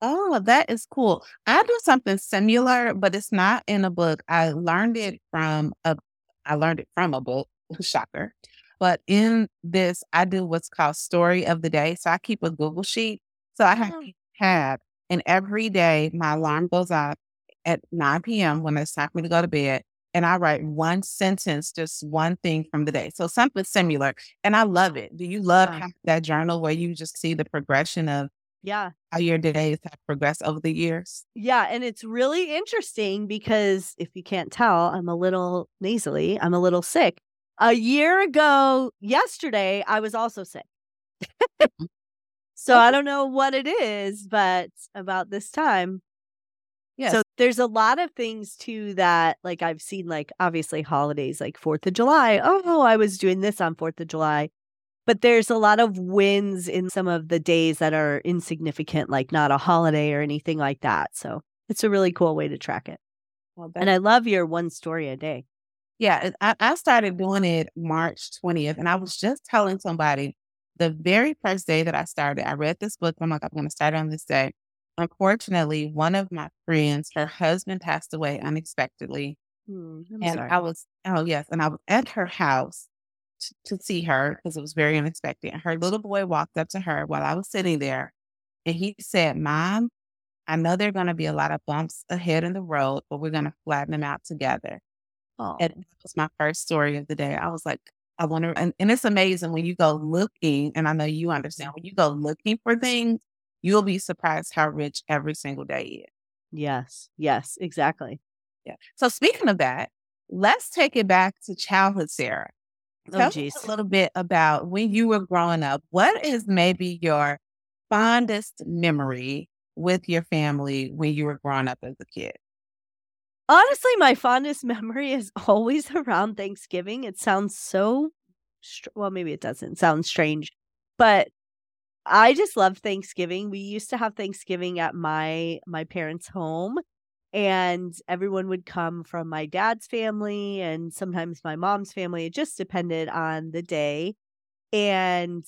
Oh, 0.01 0.39
that 0.43 0.69
is 0.69 0.86
cool. 0.89 1.25
I 1.45 1.62
do 1.63 1.79
something 1.84 2.17
similar, 2.17 2.93
but 2.93 3.15
it's 3.15 3.32
not 3.32 3.63
in 3.67 3.84
a 3.84 3.89
book. 3.89 4.23
I 4.27 4.51
learned 4.51 4.97
it 4.97 5.21
from 5.32 5.73
a 5.84 5.97
I 6.45 6.55
learned 6.55 6.79
it 6.79 6.88
from 6.95 7.13
a 7.13 7.21
book, 7.21 7.47
shocker. 7.82 8.34
But 8.80 9.02
in 9.08 9.48
this, 9.63 10.04
I 10.13 10.26
do 10.26 10.46
what's 10.46 10.70
called 10.70 10.96
story 10.96 11.46
of 11.46 11.62
the 11.62 11.70
day. 11.70 11.96
So 11.96 12.10
I 12.12 12.18
keep 12.18 12.44
a 12.44 12.50
Google 12.50 12.84
sheet. 12.84 13.22
So 13.56 13.65
I 13.65 13.76
have 13.76 13.94
Oh. 13.94 14.02
a 14.02 14.13
tab, 14.42 14.80
and 15.10 15.22
every 15.26 15.70
day 15.70 16.12
my 16.13 16.34
alarm 16.34 16.68
goes 16.70 16.92
off 16.92 17.15
at 17.65 17.82
9 17.92 18.42
p.m. 18.42 18.63
when 18.63 18.78
it's 18.78 18.94
time 18.94 19.10
for 19.12 19.18
me 19.18 19.24
to 19.24 19.30
go 19.30 19.42
to 19.42 19.48
bed. 19.48 19.84
And 20.13 20.26
I 20.26 20.38
write 20.38 20.63
one 20.63 21.04
sentence, 21.04 21.72
just 21.72 22.04
one 22.08 22.38
thing 22.38 22.65
from 22.72 22.86
the 22.86 22.92
day. 22.92 23.12
So 23.13 23.28
something 23.28 23.63
similar. 23.63 24.13
And 24.44 24.56
I 24.56 24.63
love 24.63 24.98
it. 24.98 25.15
Do 25.15 25.26
you 25.26 25.42
love 25.42 25.70
Yeah. 25.72 25.88
that 26.06 26.24
journal 26.24 26.62
where 26.62 26.72
you 26.72 26.96
just 26.96 27.18
see 27.20 27.34
the 27.36 27.46
progression 27.46 28.10
of 28.10 28.30
Yeah. 28.63 28.92
how 29.12 29.20
your 29.20 29.38
days 29.38 29.78
have 29.84 30.00
progressed 30.08 30.42
over 30.44 30.60
the 30.60 30.74
years? 30.74 31.26
Yeah, 31.36 31.68
and 31.70 31.84
it's 31.84 32.04
really 32.04 32.56
interesting 32.56 33.28
because 33.28 33.94
if 33.98 34.10
you 34.15 34.24
can't 34.24 34.52
tell, 34.52 34.88
I'm 34.88 35.08
a 35.10 35.15
little 35.15 35.70
nasally. 35.80 36.39
I'm 36.42 36.54
a 36.54 36.60
little 36.60 36.82
sick. 36.82 37.22
A 37.60 37.74
year 37.74 38.22
ago, 38.22 38.91
yesterday, 39.02 39.84
I 39.88 40.00
was 40.00 40.15
also 40.15 40.43
sick. 40.43 40.65
Mm-hmm. 41.62 41.86
so 42.56 42.78
I 42.78 42.89
don't 42.91 43.06
know 43.06 43.26
what 43.26 43.54
it 43.54 43.67
is, 43.67 44.28
but 44.28 44.69
about 44.95 45.30
this 45.30 45.52
time. 45.52 46.02
Yes. 46.95 47.12
So 47.13 47.22
there's 47.38 47.60
a 47.60 47.65
lot 47.65 48.00
of 48.00 48.12
things 48.12 48.56
too 48.56 48.93
that 48.95 49.38
like 49.43 49.62
I've 49.62 49.82
seen 49.82 50.08
like 50.08 50.32
obviously 50.39 50.82
holidays 50.82 51.39
like 51.39 51.60
4th 51.60 51.86
of 51.88 51.93
July. 51.93 52.41
Oh, 52.43 52.82
I 52.82 52.98
was 52.98 53.17
doing 53.17 53.39
this 53.39 53.62
on 53.62 53.76
4th 53.76 54.00
of 54.00 54.08
July. 54.08 54.50
But 55.06 55.22
there's 55.22 55.50
a 55.50 55.58
lot 55.58 55.80
of 55.80 55.98
wins 55.98 56.67
in 56.67 56.89
some 56.89 57.08
of 57.08 57.30
the 57.30 57.39
days 57.39 57.80
that 57.80 57.93
are 57.93 58.22
insignificant 58.26 59.10
like 59.10 59.32
not 59.32 59.50
a 59.50 59.58
holiday 59.58 60.13
or 60.13 60.22
anything 60.22 60.58
like 60.58 60.82
that. 60.82 61.15
So 61.15 61.41
it's 61.67 61.84
a 61.84 61.89
really 61.89 62.12
cool 62.12 62.36
way 62.36 62.48
to 62.48 62.58
track 62.58 62.88
it. 62.89 63.00
And 63.76 63.89
I 63.89 63.98
love 63.98 64.28
your 64.28 64.45
one 64.45 64.69
story 64.69 65.10
a 65.10 65.17
day. 65.17 65.45
Yeah, 65.99 66.31
I, 66.39 66.55
I 66.59 66.75
started 66.75 67.17
doing 67.17 67.43
it 67.43 67.69
March 67.75 68.31
20th, 68.43 68.77
and 68.77 68.88
I 68.88 68.95
was 68.95 69.17
just 69.17 69.45
telling 69.45 69.79
somebody 69.79 70.35
the 70.77 70.89
very 70.89 71.35
first 71.45 71.67
day 71.67 71.83
that 71.83 71.93
I 71.93 72.05
started, 72.05 72.47
I 72.47 72.53
read 72.53 72.77
this 72.79 72.95
book. 72.95 73.15
I'm 73.19 73.29
like, 73.29 73.43
I'm 73.43 73.49
going 73.53 73.65
to 73.65 73.71
start 73.71 73.93
on 73.93 74.09
this 74.09 74.23
day. 74.23 74.53
Unfortunately, 74.97 75.91
one 75.93 76.15
of 76.15 76.31
my 76.31 76.49
friends, 76.65 77.12
her 77.15 77.25
husband 77.25 77.81
passed 77.81 78.13
away 78.13 78.39
unexpectedly. 78.39 79.38
Hmm, 79.67 80.01
I'm 80.13 80.23
and 80.23 80.33
sorry. 80.35 80.49
I 80.49 80.59
was, 80.59 80.85
oh, 81.05 81.25
yes. 81.25 81.45
And 81.51 81.62
I 81.62 81.67
was 81.67 81.79
at 81.88 82.09
her 82.09 82.25
house 82.25 82.88
to, 83.41 83.53
to 83.65 83.83
see 83.83 84.01
her 84.03 84.39
because 84.41 84.57
it 84.57 84.62
was 84.62 84.73
very 84.73 84.97
unexpected. 84.97 85.51
And 85.51 85.62
her 85.62 85.77
little 85.77 85.99
boy 85.99 86.25
walked 86.25 86.57
up 86.57 86.69
to 86.69 86.79
her 86.79 87.05
while 87.05 87.23
I 87.23 87.35
was 87.35 87.49
sitting 87.49 87.79
there, 87.79 88.13
and 88.65 88.75
he 88.75 88.95
said, 88.99 89.38
Mom, 89.38 89.89
I 90.47 90.55
know 90.55 90.75
there 90.75 90.89
are 90.89 90.93
going 90.93 91.07
to 91.07 91.13
be 91.13 91.27
a 91.27 91.33
lot 91.33 91.51
of 91.51 91.62
bumps 91.67 92.05
ahead 92.09 92.43
in 92.43 92.53
the 92.53 92.62
road, 92.62 93.03
but 93.09 93.19
we're 93.19 93.29
going 93.31 93.43
to 93.43 93.53
flatten 93.65 93.91
them 93.91 94.03
out 94.03 94.23
together. 94.25 94.79
Oh, 95.39 95.60
And 95.60 95.71
that 95.73 95.86
was 96.04 96.15
my 96.17 96.30
first 96.39 96.62
story 96.62 96.97
of 96.97 97.08
the 97.08 97.15
day. 97.15 97.36
I 97.36 97.49
was 97.49 97.65
like, 97.65 97.82
I 98.19 98.25
wonder, 98.25 98.54
and, 98.56 98.73
and 98.80 98.91
it's 98.91 99.06
amazing 99.06 99.52
when 99.54 99.65
you 99.65 99.75
go 99.75 99.93
looking, 99.93 100.71
and 100.75 100.88
I 100.88 100.93
know 100.93 101.06
you 101.06 101.32
understand, 101.32 101.71
when 101.75 101.86
you 101.86 101.93
go 101.95 102.10
looking 102.10 102.60
for 102.63 102.75
things, 102.78 103.19
you'll 103.62 103.82
be 103.84 103.99
surprised 103.99 104.54
how 104.56 104.69
rich 104.69 105.04
every 105.10 105.36
single 105.36 105.65
day 105.65 105.84
is. 106.08 106.13
yes. 106.52 107.10
Yes, 107.17 107.58
exactly. 107.62 108.19
Yeah. 108.65 108.75
So 108.95 109.08
speaking 109.10 109.49
of 109.49 109.58
that, 109.60 109.89
let's 110.30 110.69
take 110.69 110.95
it 110.95 111.08
back 111.08 111.36
to 111.45 111.56
childhood, 111.56 112.10
Sara. 112.10 112.49
Oh, 113.13 113.19
Tell 113.19 113.30
geez. 113.30 113.56
a 113.63 113.67
little 113.67 113.86
bit 113.86 114.12
about 114.15 114.67
when 114.69 114.91
you 114.93 115.08
were 115.08 115.19
growing 115.21 115.63
up. 115.63 115.84
What 115.91 116.25
is 116.25 116.47
maybe 116.47 116.99
your 117.02 117.39
fondest 117.89 118.63
memory 118.65 119.49
with 119.75 120.10
your 120.10 120.23
family 120.23 120.91
when 120.91 121.13
you 121.13 121.25
were 121.25 121.39
growing 121.43 121.67
up 121.67 121.80
as 121.84 121.95
a 122.02 122.06
kid? 122.06 122.34
Honestly, 123.49 123.91
my 123.97 124.15
fondest 124.15 124.63
memory 124.65 125.13
is 125.13 125.31
always 125.47 125.91
around 125.91 126.38
Thanksgiving. 126.38 127.03
It 127.05 127.19
sounds 127.19 127.57
so 127.57 128.12
str- 128.62 128.89
well, 128.95 129.12
maybe 129.12 129.33
it 129.33 129.41
doesn't 129.41 129.79
sound 129.79 130.05
strange, 130.05 130.51
but 130.99 131.29
I 132.05 132.33
just 132.35 132.57
love 132.57 132.79
Thanksgiving. 132.79 133.51
We 133.51 133.59
used 133.59 133.91
to 133.91 133.97
have 133.97 134.15
Thanksgiving 134.15 134.79
at 134.79 134.95
my 134.95 135.59
my 135.67 135.85
parents' 135.85 136.29
home 136.29 136.79
and 137.33 137.93
everyone 138.09 138.49
would 138.49 138.65
come 138.65 139.03
from 139.05 139.29
my 139.29 139.45
dad's 139.47 139.88
family 139.88 140.62
and 140.62 140.93
sometimes 140.93 141.41
my 141.45 141.55
mom's 141.57 141.93
family. 141.93 142.27
It 142.27 142.35
just 142.35 142.57
depended 142.57 143.09
on 143.09 143.51
the 143.51 143.63
day. 143.63 144.15
And 144.73 145.45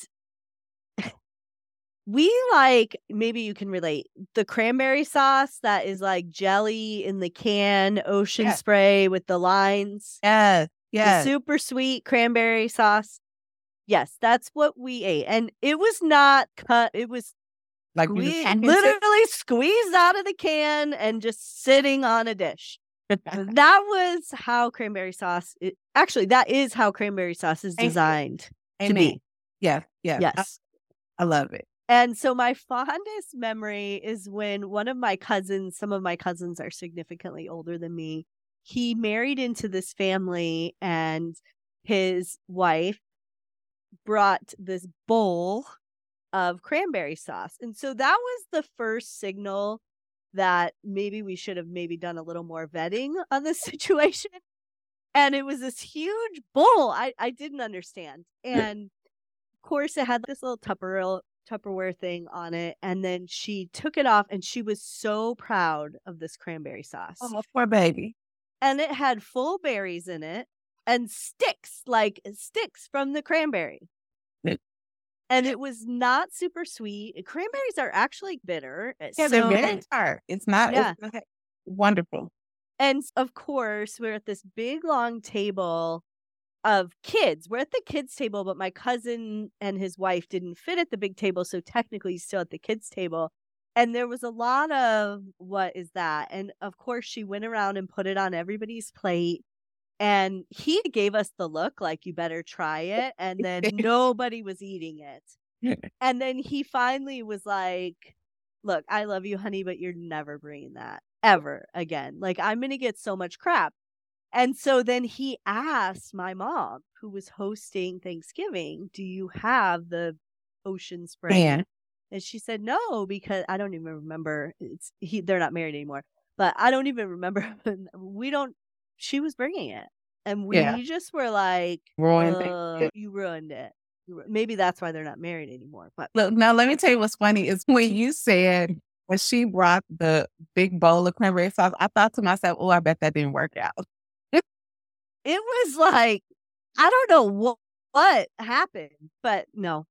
we 2.06 2.32
like 2.54 2.96
maybe 3.10 3.42
you 3.42 3.54
can 3.54 3.70
relate 3.70 4.08
the 4.36 4.44
cranberry 4.44 5.04
sauce 5.04 5.60
that 5.64 5.86
is 5.86 6.02
like 6.02 6.30
jelly 6.30 7.04
in 7.06 7.20
the 7.20 7.30
can, 7.30 8.02
ocean 8.06 8.46
Yes. 8.46 8.60
spray 8.60 9.08
with 9.08 9.28
the 9.28 9.38
lines. 9.38 10.20
yeah, 10.24 10.66
The 10.92 11.24
super 11.24 11.58
sweet 11.58 12.04
cranberry 12.06 12.68
sauce. 12.68 13.20
Yes, 13.88 14.18
that's 14.22 14.50
what 14.54 14.80
we 14.80 15.04
ate. 15.04 15.26
And 15.26 15.52
it 15.62 15.78
was 15.80 16.02
not 16.02 16.48
cut. 16.58 16.92
It 16.94 17.10
was 17.10 17.34
Like 17.96 18.10
you 18.10 18.22
just 18.24 18.38
sque- 18.38 18.44
packaged 18.44 18.64
it. 18.64 18.68
literally 18.68 19.26
squeezed 19.28 19.94
out 19.96 20.18
of 20.18 20.26
the 20.26 20.34
can 20.34 20.94
and 20.94 21.22
just 21.22 21.64
sitting 21.64 22.04
on 22.06 22.28
a 22.28 22.36
dish. 22.36 22.80
That 23.10 23.82
was 23.88 24.28
how 24.34 24.70
cranberry 24.70 25.12
sauce. 25.12 25.56
Actually, 25.96 26.26
that 26.28 26.50
is 26.50 26.74
how 26.74 26.92
cranberry 26.92 27.34
sauce 27.34 27.66
is 27.66 27.76
designed 27.76 28.40
to 28.80 28.86
Amen. 28.86 28.96
be. 28.96 29.22
Yeah, 29.60 29.82
Yes. 30.04 30.22
I- 30.24 30.32
Yes. 30.38 30.60
I 31.20 31.24
love 31.26 31.52
it. 31.54 31.68
And 31.92 32.18
so 32.18 32.34
my 32.34 32.54
fondest 32.70 33.36
memory 33.36 33.96
is 33.96 34.30
when 34.30 34.70
one 34.70 34.88
of 34.88 34.96
my 34.96 35.18
cousins, 35.18 35.78
some 35.78 35.92
of 35.92 36.02
my 36.02 36.16
cousins 36.16 36.62
are 36.62 36.72
significantly 36.72 37.50
older 37.50 37.78
than 37.78 37.94
me. 37.94 38.26
He 38.64 38.96
married 38.96 39.40
into 39.40 39.68
this 39.68 39.92
family 39.92 40.74
and 40.82 41.36
his 41.84 42.38
wife 42.48 43.00
brought 44.06 44.54
this 44.58 44.88
bowl 45.06 45.66
of 46.32 46.62
cranberry 46.62 47.18
sauce. 47.18 47.56
And 47.60 47.76
so 47.76 47.94
that 47.94 48.18
was 48.18 48.46
the 48.54 48.70
first 48.78 49.20
signal 49.20 49.82
that 50.34 50.74
maybe 50.86 51.22
we 51.22 51.36
should 51.36 51.58
have 51.58 51.68
maybe 51.68 51.98
done 51.98 52.18
a 52.18 52.24
little 52.24 52.46
more 52.46 52.70
vetting 52.70 53.16
on 53.32 53.44
this 53.44 53.60
situation. 53.62 54.32
And 55.14 55.36
it 55.36 55.46
was 55.46 55.60
this 55.60 55.82
huge 55.82 56.40
bowl. 56.54 56.92
I, 56.92 57.12
I 57.20 57.32
didn't 57.32 57.60
understand. 57.60 58.24
And 58.46 58.92
of 59.56 59.62
course 59.62 59.98
it 59.98 60.08
had 60.08 60.24
this 60.26 60.42
little 60.42 60.58
Tupperware 60.58 61.20
Tupperware 61.50 61.96
thing 61.98 62.28
on 62.32 62.54
it. 62.54 62.78
And 62.82 63.04
then 63.04 63.26
she 63.28 63.70
took 63.74 63.98
it 63.98 64.06
off 64.06 64.28
and 64.30 64.44
she 64.44 64.62
was 64.62 64.82
so 64.82 65.36
proud 65.36 65.98
of 66.06 66.20
this 66.20 66.38
cranberry 66.38 66.84
sauce. 66.84 67.18
Oh, 67.22 67.42
poor 67.54 67.68
baby. 67.68 68.16
And 68.62 68.80
it 68.80 68.92
had 68.92 69.24
full 69.24 69.58
berries 69.58 70.08
in 70.08 70.24
it 70.24 70.48
and 70.86 71.10
sticks, 71.10 71.82
like 71.88 72.22
sticks 72.34 72.88
from 72.92 73.14
the 73.14 73.22
cranberry. 73.22 73.80
And 75.30 75.46
it 75.48 75.60
was 75.60 75.86
not 75.86 76.34
super 76.34 76.66
sweet. 76.66 77.16
Cranberries 77.26 77.78
are 77.78 77.90
actually 77.94 78.42
bitter. 78.44 78.96
uh, 79.00 79.08
Yeah, 79.18 79.30
they're 79.30 79.44
so- 79.44 79.50
very 79.50 79.80
tart. 79.90 80.22
It's 80.28 80.46
not. 80.46 80.74
Yeah. 80.74 80.92
It's 81.02 81.14
not 81.14 81.24
wonderful. 81.66 82.34
And 82.80 83.02
of 83.16 83.34
course, 83.34 83.98
we're 83.98 84.12
at 84.16 84.26
this 84.26 84.44
big 84.58 84.84
long 84.84 85.22
table 85.22 86.04
of 86.64 86.94
kids. 87.04 87.50
We're 87.50 87.60
at 87.60 87.72
the 87.72 87.82
kids' 87.86 88.16
table, 88.16 88.44
but 88.44 88.58
my 88.58 88.70
cousin 88.70 89.52
and 89.62 89.78
his 89.80 89.98
wife 89.98 90.28
didn't 90.30 90.58
fit 90.58 90.80
at 90.80 90.92
the 90.92 90.98
big 90.98 91.18
table. 91.18 91.46
So 91.46 91.60
technically, 91.60 92.14
he's 92.14 92.24
still 92.26 92.42
at 92.42 92.50
the 92.52 92.60
kids' 92.60 92.90
table. 92.90 93.32
And 93.76 93.96
there 93.96 94.08
was 94.08 94.24
a 94.24 94.30
lot 94.30 94.72
of 94.72 95.24
what 95.38 95.76
is 95.76 95.92
that? 95.96 96.28
And 96.32 96.52
of 96.62 96.78
course, 96.78 97.06
she 97.06 97.24
went 97.24 97.46
around 97.46 97.78
and 97.78 97.88
put 97.90 98.08
it 98.08 98.18
on 98.18 98.34
everybody's 98.34 98.92
plate. 98.92 99.44
And 100.00 100.46
he 100.50 100.82
gave 100.94 101.16
us 101.16 101.32
the 101.38 101.48
look 101.48 101.82
like, 101.82 102.06
you 102.06 102.14
better 102.14 102.44
try 102.44 102.82
it. 102.82 103.14
And 103.20 103.44
then 103.46 103.64
nobody 103.74 104.44
was 104.44 104.62
eating 104.62 105.00
it. 105.00 105.24
And 106.02 106.22
then 106.22 106.40
he 106.40 106.64
finally 106.64 107.24
was 107.24 107.46
like, 107.46 108.16
Look, 108.64 108.86
I 108.90 109.06
love 109.06 109.26
you, 109.26 109.38
honey, 109.38 109.64
but 109.64 109.80
you're 109.80 109.94
never 109.94 110.38
bringing 110.40 110.74
that 110.74 111.02
ever 111.24 111.66
again. 111.74 112.18
Like, 112.20 112.40
I'm 112.40 112.60
going 112.60 112.72
to 112.72 112.78
get 112.78 112.98
so 113.00 113.16
much 113.16 113.40
crap. 113.40 113.74
And 114.34 114.56
so 114.56 114.84
then 114.84 115.04
he 115.04 115.38
asked 115.46 116.14
my 116.14 116.34
mom, 116.34 116.82
who 117.02 117.10
was 117.10 117.30
hosting 117.30 118.00
Thanksgiving, 118.00 118.90
Do 118.94 119.04
you 119.04 119.30
have 119.30 119.90
the 119.90 120.18
ocean 120.66 121.08
spray? 121.08 121.64
And 122.12 122.24
she 122.24 122.40
said, 122.40 122.62
No, 122.62 123.06
because 123.06 123.44
I 123.50 123.58
don't 123.58 123.74
even 123.74 123.94
remember. 123.96 124.54
It's 124.60 124.92
he, 125.00 125.22
they're 125.22 125.40
not 125.40 125.54
married 125.54 125.76
anymore, 125.76 126.04
but 126.38 126.54
I 126.58 126.72
don't 126.72 126.88
even 126.88 127.08
remember. 127.10 127.56
we 127.96 128.30
don't, 128.30 128.56
she 128.98 129.20
was 129.20 129.36
bringing 129.36 129.70
it. 129.72 129.88
And 130.26 130.46
we 130.46 130.58
Yeah. 130.58 130.78
just 130.84 131.14
were 131.14 131.30
like, 131.30 131.82
Ruined 131.98 132.42
"Uh, 132.42 132.90
You 132.94 133.12
ruined 133.12 133.52
it. 133.52 133.72
Maybe 134.28 134.56
that's 134.56 134.82
why 134.82 134.92
they're 134.92 135.04
not 135.04 135.20
married 135.20 135.50
anymore. 135.50 135.92
But 135.96 136.10
Look, 136.16 136.34
now 136.34 136.54
let 136.54 136.68
me 136.68 136.76
tell 136.76 136.90
you 136.92 137.00
what's 137.00 137.16
funny 137.16 137.48
is 137.48 137.64
when 137.66 137.94
you 137.94 138.12
said 138.14 138.78
when 139.08 139.18
she 139.18 139.46
brought 139.46 139.84
the 139.90 140.28
big 140.56 140.80
bowl 140.80 141.08
of 141.08 141.16
cranberry 141.16 141.50
sauce, 141.50 141.74
I 141.80 141.88
thought 141.88 142.14
to 142.14 142.22
myself, 142.22 142.58
"Oh, 142.60 142.70
I 142.70 142.80
bet 142.80 143.00
that 143.02 143.14
didn't 143.14 143.34
work 143.34 143.56
out." 143.58 143.86
It 145.26 145.40
was 145.42 145.76
like 145.78 146.24
I 146.78 146.90
don't 146.90 147.10
know 147.10 147.24
what 147.24 147.58
what 147.92 148.30
happened, 148.40 148.90
but 149.24 149.48
no. 149.54 149.86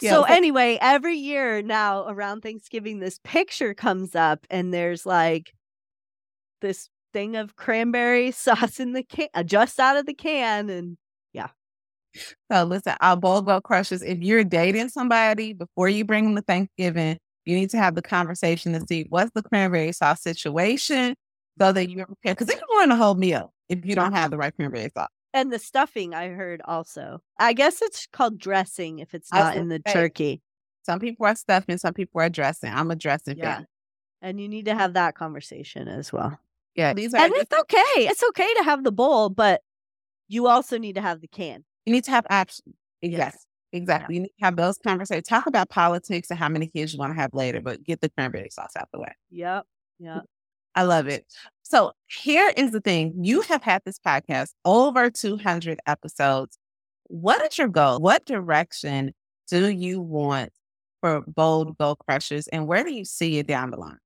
Yeah, 0.00 0.12
so 0.12 0.22
so- 0.22 0.24
anyway, 0.24 0.78
every 0.80 1.16
year 1.16 1.62
now 1.62 2.08
around 2.08 2.42
Thanksgiving, 2.42 3.00
this 3.00 3.20
picture 3.24 3.74
comes 3.74 4.14
up, 4.14 4.46
and 4.50 4.72
there's 4.74 5.06
like 5.06 5.52
this 6.60 6.88
thing 7.12 7.36
of 7.36 7.56
cranberry 7.56 8.30
sauce 8.32 8.80
in 8.80 8.92
the 8.92 9.02
can, 9.02 9.28
uh, 9.34 9.42
just 9.42 9.78
out 9.80 9.96
of 9.96 10.06
the 10.06 10.14
can, 10.14 10.70
and 10.70 10.96
yeah, 11.32 11.48
So 12.50 12.64
listen, 12.64 12.94
our 13.00 13.16
bold 13.16 13.46
goal 13.46 13.60
crushers, 13.60 14.02
if 14.02 14.18
you're 14.18 14.44
dating 14.44 14.88
somebody 14.88 15.52
before 15.52 15.88
you 15.88 16.04
bring 16.04 16.24
them 16.24 16.36
to 16.36 16.42
Thanksgiving, 16.42 17.18
you 17.44 17.56
need 17.56 17.70
to 17.70 17.78
have 17.78 17.94
the 17.94 18.02
conversation 18.02 18.72
to 18.72 18.80
see 18.88 19.06
what's 19.08 19.30
the 19.34 19.42
cranberry 19.42 19.92
sauce 19.92 20.22
situation 20.22 21.14
so 21.60 21.72
that 21.72 21.90
you're 21.90 22.06
prepared. 22.06 22.36
Because 22.36 22.46
they 22.48 22.54
can 22.54 22.64
ruin 22.70 22.88
the 22.90 22.96
whole 22.96 23.14
meal 23.14 23.52
if 23.68 23.84
you 23.84 23.94
don't 23.94 24.12
have 24.12 24.30
the 24.30 24.36
right 24.38 24.54
cranberry 24.54 24.90
sauce. 24.90 25.08
And 25.34 25.52
the 25.52 25.58
stuffing, 25.58 26.14
I 26.14 26.28
heard 26.28 26.62
also. 26.64 27.20
I 27.38 27.52
guess 27.52 27.82
it's 27.82 28.06
called 28.10 28.38
dressing 28.38 28.98
if 28.98 29.14
it's 29.14 29.32
not 29.32 29.56
in 29.56 29.68
the 29.68 29.80
say, 29.86 29.92
turkey. 29.92 30.42
Some 30.84 30.98
people 31.00 31.26
are 31.26 31.34
stuffing, 31.34 31.76
some 31.78 31.92
people 31.94 32.20
are 32.20 32.30
dressing. 32.30 32.72
I'm 32.72 32.90
a 32.90 32.96
dressing 32.96 33.36
Yeah. 33.36 33.56
fan. 33.56 33.66
And 34.22 34.40
you 34.40 34.48
need 34.48 34.64
to 34.64 34.74
have 34.74 34.94
that 34.94 35.14
conversation 35.14 35.86
as 35.86 36.12
well. 36.12 36.38
Yeah, 36.74 36.94
these 36.94 37.12
are 37.14 37.20
And 37.20 37.32
it's 37.36 37.54
okay. 37.54 38.06
It's 38.06 38.22
okay 38.30 38.52
to 38.54 38.62
have 38.64 38.84
the 38.84 38.92
bowl, 38.92 39.28
but 39.28 39.60
you 40.28 40.46
also 40.46 40.78
need 40.78 40.94
to 40.94 41.00
have 41.02 41.20
the 41.20 41.28
can. 41.28 41.64
you 41.84 41.92
need 41.92 42.04
to 42.04 42.10
have 42.10 42.26
options. 42.30 42.74
Yes. 43.02 43.18
Exactly. 43.20 43.44
Exactly. 43.72 44.14
You 44.14 44.20
need 44.22 44.28
to 44.28 44.44
have 44.44 44.56
those 44.56 44.78
conversations. 44.78 45.28
Talk 45.28 45.46
about 45.46 45.68
politics 45.68 46.30
and 46.30 46.38
how 46.38 46.48
many 46.48 46.68
kids 46.68 46.94
you 46.94 46.98
want 46.98 47.14
to 47.14 47.20
have 47.20 47.34
later, 47.34 47.60
but 47.60 47.82
get 47.84 48.00
the 48.00 48.08
cranberry 48.08 48.48
sauce 48.50 48.72
out 48.78 48.88
the 48.92 48.98
way. 49.00 49.12
Yep. 49.30 49.66
Yep. 49.98 50.24
I 50.74 50.82
love 50.82 51.08
it. 51.08 51.26
So 51.62 51.92
here 52.06 52.52
is 52.56 52.72
the 52.72 52.80
thing. 52.80 53.14
You 53.22 53.42
have 53.42 53.62
had 53.62 53.82
this 53.84 53.98
podcast 53.98 54.50
over 54.64 55.10
200 55.10 55.78
episodes. 55.86 56.58
What 57.04 57.44
is 57.44 57.58
your 57.58 57.68
goal? 57.68 57.98
What 57.98 58.24
direction 58.24 59.12
do 59.48 59.68
you 59.68 60.00
want 60.00 60.52
for 61.00 61.22
Bold 61.26 61.76
Goal 61.78 61.96
Crushers 61.96 62.48
and 62.48 62.66
where 62.66 62.84
do 62.84 62.92
you 62.92 63.04
see 63.04 63.38
it 63.38 63.46
down 63.46 63.70
the 63.70 63.76
line? 63.76 63.98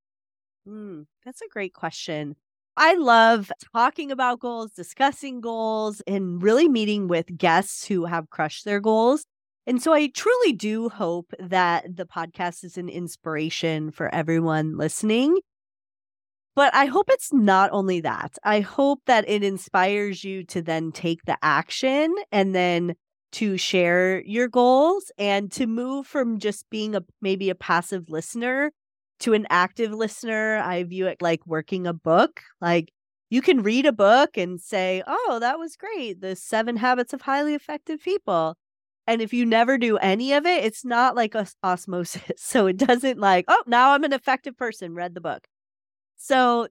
Mm, 0.67 1.07
that's 1.25 1.43
a 1.43 1.49
great 1.49 1.75
question. 1.75 2.37
I 2.77 2.95
love 2.95 3.53
talking 3.75 4.11
about 4.11 4.41
goals, 4.41 4.73
discussing 4.73 5.41
goals, 5.41 6.01
and 6.07 6.43
really 6.43 6.69
meeting 6.69 7.07
with 7.07 7.37
guests 7.37 7.87
who 7.87 8.07
have 8.07 8.31
crushed 8.31 8.65
their 8.65 8.81
goals. 8.81 9.25
And 9.67 9.81
so 9.81 9.93
I 9.93 10.09
truly 10.09 10.53
do 10.53 10.89
hope 10.89 11.33
that 11.39 11.97
the 11.97 12.07
podcast 12.07 12.65
is 12.65 12.79
an 12.79 12.89
inspiration 12.89 13.91
for 13.91 14.13
everyone 14.13 14.77
listening. 14.77 15.39
But 16.55 16.75
I 16.75 16.87
hope 16.87 17.07
it's 17.11 17.33
not 17.33 17.71
only 17.73 18.01
that. 18.01 18.37
I 18.45 18.61
hope 18.61 19.01
that 19.07 19.25
it 19.29 19.43
inspires 19.43 20.23
you 20.25 20.45
to 20.47 20.61
then 20.63 20.93
take 20.93 21.25
the 21.25 21.39
action 21.43 22.15
and 22.31 22.55
then 22.55 22.95
to 23.33 23.57
share 23.57 24.23
your 24.27 24.49
goals 24.49 25.11
and 25.17 25.51
to 25.53 25.67
move 25.67 26.07
from 26.07 26.39
just 26.39 26.69
being 26.69 26.95
a 26.95 27.03
maybe 27.23 27.49
a 27.49 27.55
passive 27.55 28.11
listener 28.11 28.71
to 29.21 29.33
an 29.33 29.47
active 29.49 29.93
listener. 29.93 30.59
I 30.59 30.83
view 30.85 31.07
it 31.07 31.23
like 31.23 31.47
working 31.47 31.87
a 31.87 31.95
book. 31.95 32.43
Like 32.61 32.93
you 33.31 33.41
can 33.41 33.63
read 33.63 33.87
a 33.87 33.93
book 33.93 34.37
and 34.37 34.61
say, 34.61 35.03
"Oh, 35.07 35.39
that 35.41 35.59
was 35.59 35.77
great. 35.77 36.21
The 36.21 36.37
7 36.37 36.77
habits 36.77 37.15
of 37.15 37.23
highly 37.23 37.55
effective 37.55 38.01
people." 38.03 38.57
And 39.07 39.23
if 39.23 39.33
you 39.33 39.47
never 39.47 39.79
do 39.79 39.97
any 39.99 40.33
of 40.35 40.45
it, 40.47 40.65
it's 40.65 40.85
not 40.85 41.17
like 41.17 41.35
os- 41.35 41.57
osmosis. 41.65 42.23
So 42.37 42.67
it 42.67 42.77
doesn't 42.77 43.19
like, 43.19 43.47
"Oh, 43.49 43.63
now 43.67 43.93
I'm 43.93 44.05
an 44.05 44.13
effective 44.13 44.57
person, 44.59 44.95
read 44.95 45.15
the 45.15 45.21
book." 45.23 45.47
So 46.25 46.69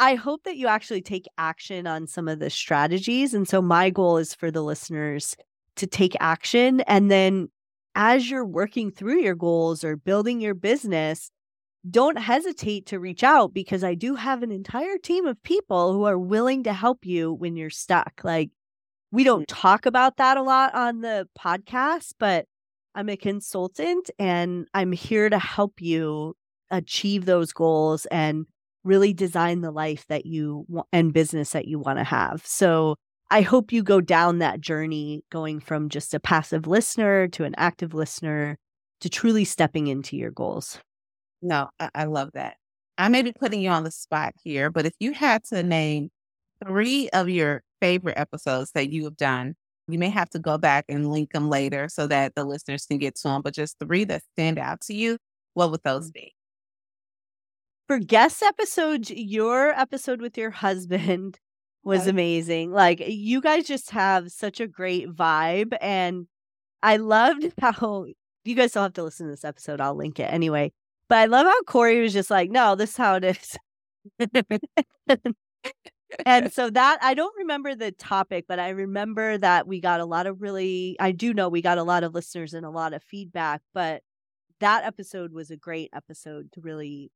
I 0.00 0.14
hope 0.14 0.44
that 0.44 0.56
you 0.56 0.68
actually 0.68 1.02
take 1.02 1.26
action 1.36 1.86
on 1.86 2.06
some 2.06 2.28
of 2.28 2.38
the 2.38 2.48
strategies. 2.48 3.34
And 3.34 3.46
so 3.46 3.60
my 3.60 3.90
goal 3.90 4.16
is 4.16 4.34
for 4.34 4.50
the 4.50 4.62
listeners 4.62 5.36
to 5.76 5.86
take 5.86 6.16
action. 6.18 6.80
And 6.80 7.10
then 7.10 7.48
as 7.94 8.30
you're 8.30 8.46
working 8.46 8.90
through 8.90 9.20
your 9.20 9.34
goals 9.34 9.84
or 9.84 9.96
building 9.96 10.40
your 10.40 10.54
business, 10.54 11.30
don't 11.90 12.16
hesitate 12.16 12.86
to 12.86 12.98
reach 12.98 13.22
out 13.22 13.52
because 13.52 13.84
I 13.84 13.92
do 13.92 14.14
have 14.14 14.42
an 14.42 14.50
entire 14.50 14.96
team 14.96 15.26
of 15.26 15.42
people 15.42 15.92
who 15.92 16.04
are 16.04 16.18
willing 16.18 16.62
to 16.62 16.72
help 16.72 17.04
you 17.04 17.34
when 17.34 17.54
you're 17.54 17.68
stuck. 17.68 18.22
Like, 18.24 18.48
we 19.12 19.24
don't 19.24 19.42
mm. 19.42 19.46
talk 19.54 19.84
about 19.84 20.16
that 20.16 20.38
a 20.38 20.42
lot 20.42 20.74
on 20.74 21.02
the 21.02 21.28
podcast, 21.38 22.14
but 22.18 22.46
I'm 22.94 23.10
a 23.10 23.18
consultant 23.18 24.08
and 24.18 24.66
I'm 24.72 24.92
here 24.92 25.28
to 25.28 25.38
help 25.38 25.82
you 25.82 26.34
achieve 26.70 27.26
those 27.26 27.52
goals 27.52 28.06
and 28.06 28.46
really 28.86 29.12
design 29.12 29.60
the 29.60 29.70
life 29.70 30.06
that 30.08 30.24
you 30.24 30.64
want 30.68 30.86
and 30.92 31.12
business 31.12 31.50
that 31.50 31.66
you 31.66 31.78
want 31.78 31.98
to 31.98 32.04
have. 32.04 32.42
So 32.46 32.96
I 33.30 33.40
hope 33.40 33.72
you 33.72 33.82
go 33.82 34.00
down 34.00 34.38
that 34.38 34.60
journey 34.60 35.24
going 35.30 35.60
from 35.60 35.88
just 35.88 36.14
a 36.14 36.20
passive 36.20 36.66
listener 36.66 37.26
to 37.28 37.44
an 37.44 37.54
active 37.58 37.92
listener 37.92 38.56
to 39.00 39.08
truly 39.08 39.44
stepping 39.44 39.88
into 39.88 40.16
your 40.16 40.30
goals. 40.30 40.78
No, 41.42 41.68
I, 41.80 41.90
I 41.94 42.04
love 42.04 42.30
that. 42.34 42.56
I 42.98 43.08
may 43.08 43.22
be 43.22 43.32
putting 43.32 43.60
you 43.60 43.68
on 43.70 43.84
the 43.84 43.90
spot 43.90 44.34
here, 44.42 44.70
but 44.70 44.86
if 44.86 44.94
you 45.00 45.12
had 45.12 45.44
to 45.44 45.62
name 45.62 46.10
three 46.64 47.10
of 47.10 47.28
your 47.28 47.62
favorite 47.80 48.16
episodes 48.16 48.70
that 48.72 48.90
you 48.90 49.04
have 49.04 49.16
done, 49.16 49.54
you 49.88 49.98
may 49.98 50.08
have 50.08 50.30
to 50.30 50.38
go 50.38 50.56
back 50.56 50.84
and 50.88 51.10
link 51.10 51.32
them 51.32 51.48
later 51.48 51.88
so 51.88 52.06
that 52.06 52.34
the 52.34 52.44
listeners 52.44 52.86
can 52.86 52.98
get 52.98 53.16
to 53.16 53.28
them. 53.28 53.42
But 53.42 53.54
just 53.54 53.76
three 53.78 54.04
that 54.04 54.22
stand 54.32 54.58
out 54.58 54.80
to 54.82 54.94
you, 54.94 55.18
what 55.54 55.70
would 55.70 55.82
those 55.84 56.10
mm. 56.10 56.14
be? 56.14 56.35
For 57.88 57.98
guest 57.98 58.42
episodes, 58.42 59.10
your 59.10 59.70
episode 59.70 60.20
with 60.20 60.36
your 60.36 60.50
husband 60.50 61.38
was 61.84 62.02
Okay. 62.02 62.10
amazing. 62.10 62.72
Like 62.72 63.00
you 63.06 63.40
guys 63.40 63.66
just 63.66 63.90
have 63.90 64.30
such 64.32 64.60
a 64.60 64.66
great 64.66 65.08
vibe 65.08 65.76
and 65.80 66.26
I 66.82 66.96
loved 66.96 67.52
how 67.60 68.06
you 68.44 68.54
guys 68.54 68.70
still 68.70 68.82
have 68.82 68.94
to 68.94 69.04
listen 69.04 69.26
to 69.26 69.32
this 69.32 69.44
episode. 69.44 69.80
I'll 69.80 69.94
link 69.94 70.18
it 70.18 70.24
anyway. 70.32 70.72
But 71.08 71.18
I 71.18 71.26
love 71.26 71.46
how 71.46 71.62
Corey 71.62 72.00
was 72.00 72.12
just 72.12 72.30
like, 72.30 72.50
no, 72.50 72.74
this 72.74 72.90
is 72.90 72.96
how 72.96 73.16
it 73.16 73.24
is. 73.24 73.56
and 76.26 76.52
so 76.52 76.70
that 76.70 76.98
I 77.02 77.14
don't 77.14 77.34
remember 77.38 77.74
the 77.74 77.92
topic, 77.92 78.46
but 78.48 78.58
I 78.58 78.70
remember 78.70 79.38
that 79.38 79.66
we 79.66 79.80
got 79.80 80.00
a 80.00 80.04
lot 80.04 80.26
of 80.26 80.40
really 80.42 80.96
I 81.00 81.12
do 81.12 81.32
know 81.34 81.48
we 81.48 81.62
got 81.62 81.78
a 81.78 81.82
lot 81.84 82.04
of 82.04 82.14
listeners 82.14 82.54
and 82.54 82.66
a 82.66 82.70
lot 82.70 82.94
of 82.94 83.02
feedback, 83.02 83.62
but 83.74 84.02
that 84.60 84.84
episode 84.84 85.32
was 85.32 85.50
a 85.50 85.56
great 85.56 85.90
episode 85.94 86.50
to 86.52 86.60
really 86.60 87.10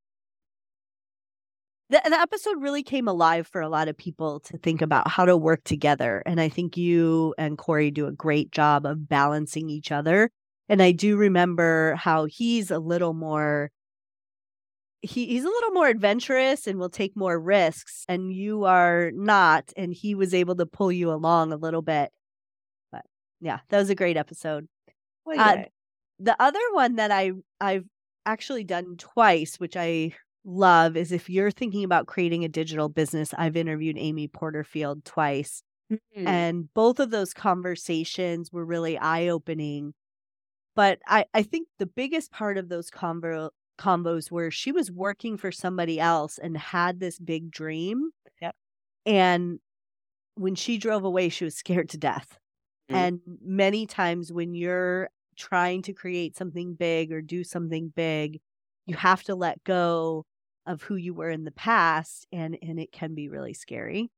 the, 1.90 2.00
the 2.04 2.18
episode 2.18 2.62
really 2.62 2.82
came 2.84 3.08
alive 3.08 3.46
for 3.46 3.60
a 3.60 3.68
lot 3.68 3.88
of 3.88 3.96
people 3.96 4.40
to 4.40 4.56
think 4.58 4.80
about 4.80 5.08
how 5.08 5.24
to 5.24 5.36
work 5.36 5.64
together. 5.64 6.22
And 6.24 6.40
I 6.40 6.48
think 6.48 6.76
you 6.76 7.34
and 7.36 7.58
Corey 7.58 7.90
do 7.90 8.06
a 8.06 8.12
great 8.12 8.52
job 8.52 8.86
of 8.86 9.08
balancing 9.08 9.68
each 9.68 9.90
other. 9.90 10.30
And 10.68 10.80
I 10.80 10.92
do 10.92 11.16
remember 11.16 11.96
how 11.96 12.26
he's 12.26 12.70
a 12.70 12.78
little 12.78 13.12
more 13.12 13.70
he, 15.02 15.26
he's 15.26 15.44
a 15.44 15.48
little 15.48 15.70
more 15.70 15.88
adventurous 15.88 16.66
and 16.66 16.78
will 16.78 16.90
take 16.90 17.16
more 17.16 17.40
risks 17.40 18.04
and 18.06 18.32
you 18.32 18.64
are 18.64 19.10
not 19.14 19.72
and 19.76 19.94
he 19.94 20.14
was 20.14 20.34
able 20.34 20.54
to 20.56 20.66
pull 20.66 20.92
you 20.92 21.10
along 21.10 21.52
a 21.52 21.56
little 21.56 21.80
bit 21.80 22.10
but 22.92 23.02
yeah 23.40 23.60
that 23.70 23.78
was 23.78 23.88
a 23.88 23.94
great 23.94 24.18
episode 24.18 24.68
Well, 25.24 25.40
Uh, 25.40 25.62
the 26.18 26.36
other 26.38 26.60
one 26.72 26.96
that 26.96 27.10
i 27.10 27.32
i've 27.62 27.86
actually 28.26 28.62
done 28.62 28.96
twice 28.98 29.58
which 29.58 29.74
i 29.74 30.12
love 30.50 30.96
is 30.96 31.12
if 31.12 31.30
you're 31.30 31.50
thinking 31.50 31.84
about 31.84 32.06
creating 32.06 32.44
a 32.44 32.48
digital 32.48 32.88
business 32.88 33.34
i've 33.38 33.56
interviewed 33.56 33.96
amy 33.98 34.28
porterfield 34.28 35.04
twice 35.04 35.62
Mhm. 35.90 36.26
and 36.26 36.72
both 36.74 37.00
of 37.00 37.10
those 37.10 37.34
conversations 37.34 38.52
were 38.52 38.64
really 38.66 38.98
eye-opening 38.98 39.94
but 40.76 41.00
i 41.06 41.24
i 41.34 41.42
think 41.42 41.68
the 41.78 41.86
biggest 41.86 42.32
part 42.32 42.58
of 42.58 42.68
those 42.68 42.90
convo 42.90 43.50
combos 43.78 44.30
were 44.30 44.50
she 44.50 44.72
was 44.72 44.92
working 44.92 45.36
for 45.36 45.52
somebody 45.52 46.00
else 46.00 46.38
and 46.38 46.56
had 46.56 47.00
this 47.00 47.18
big 47.18 47.50
dream 47.50 48.10
Yep. 48.40 48.56
and 49.06 49.60
when 50.36 50.54
she 50.54 50.78
drove 50.78 51.04
away 51.04 51.28
she 51.28 51.44
was 51.44 51.56
scared 51.56 51.88
to 51.90 51.98
death 51.98 52.38
Mm. 52.90 52.96
and 52.96 53.20
many 53.42 53.86
times 53.86 54.32
when 54.32 54.54
you're 54.54 55.10
trying 55.36 55.82
to 55.82 55.92
create 55.94 56.36
something 56.36 56.74
big 56.74 57.12
or 57.12 57.22
do 57.22 57.44
something 57.44 57.90
big 57.90 58.40
you 58.86 58.96
have 58.96 59.22
to 59.24 59.34
let 59.34 59.62
go 59.64 60.24
of 60.70 60.82
who 60.84 60.96
you 60.96 61.14
were 61.14 61.30
in 61.30 61.44
the 61.44 61.52
past 61.52 62.26
and 62.32 62.58
and 62.62 62.80
it 62.80 62.92
can 62.92 63.14
be 63.14 63.28
really 63.28 63.54
scary 63.54 64.10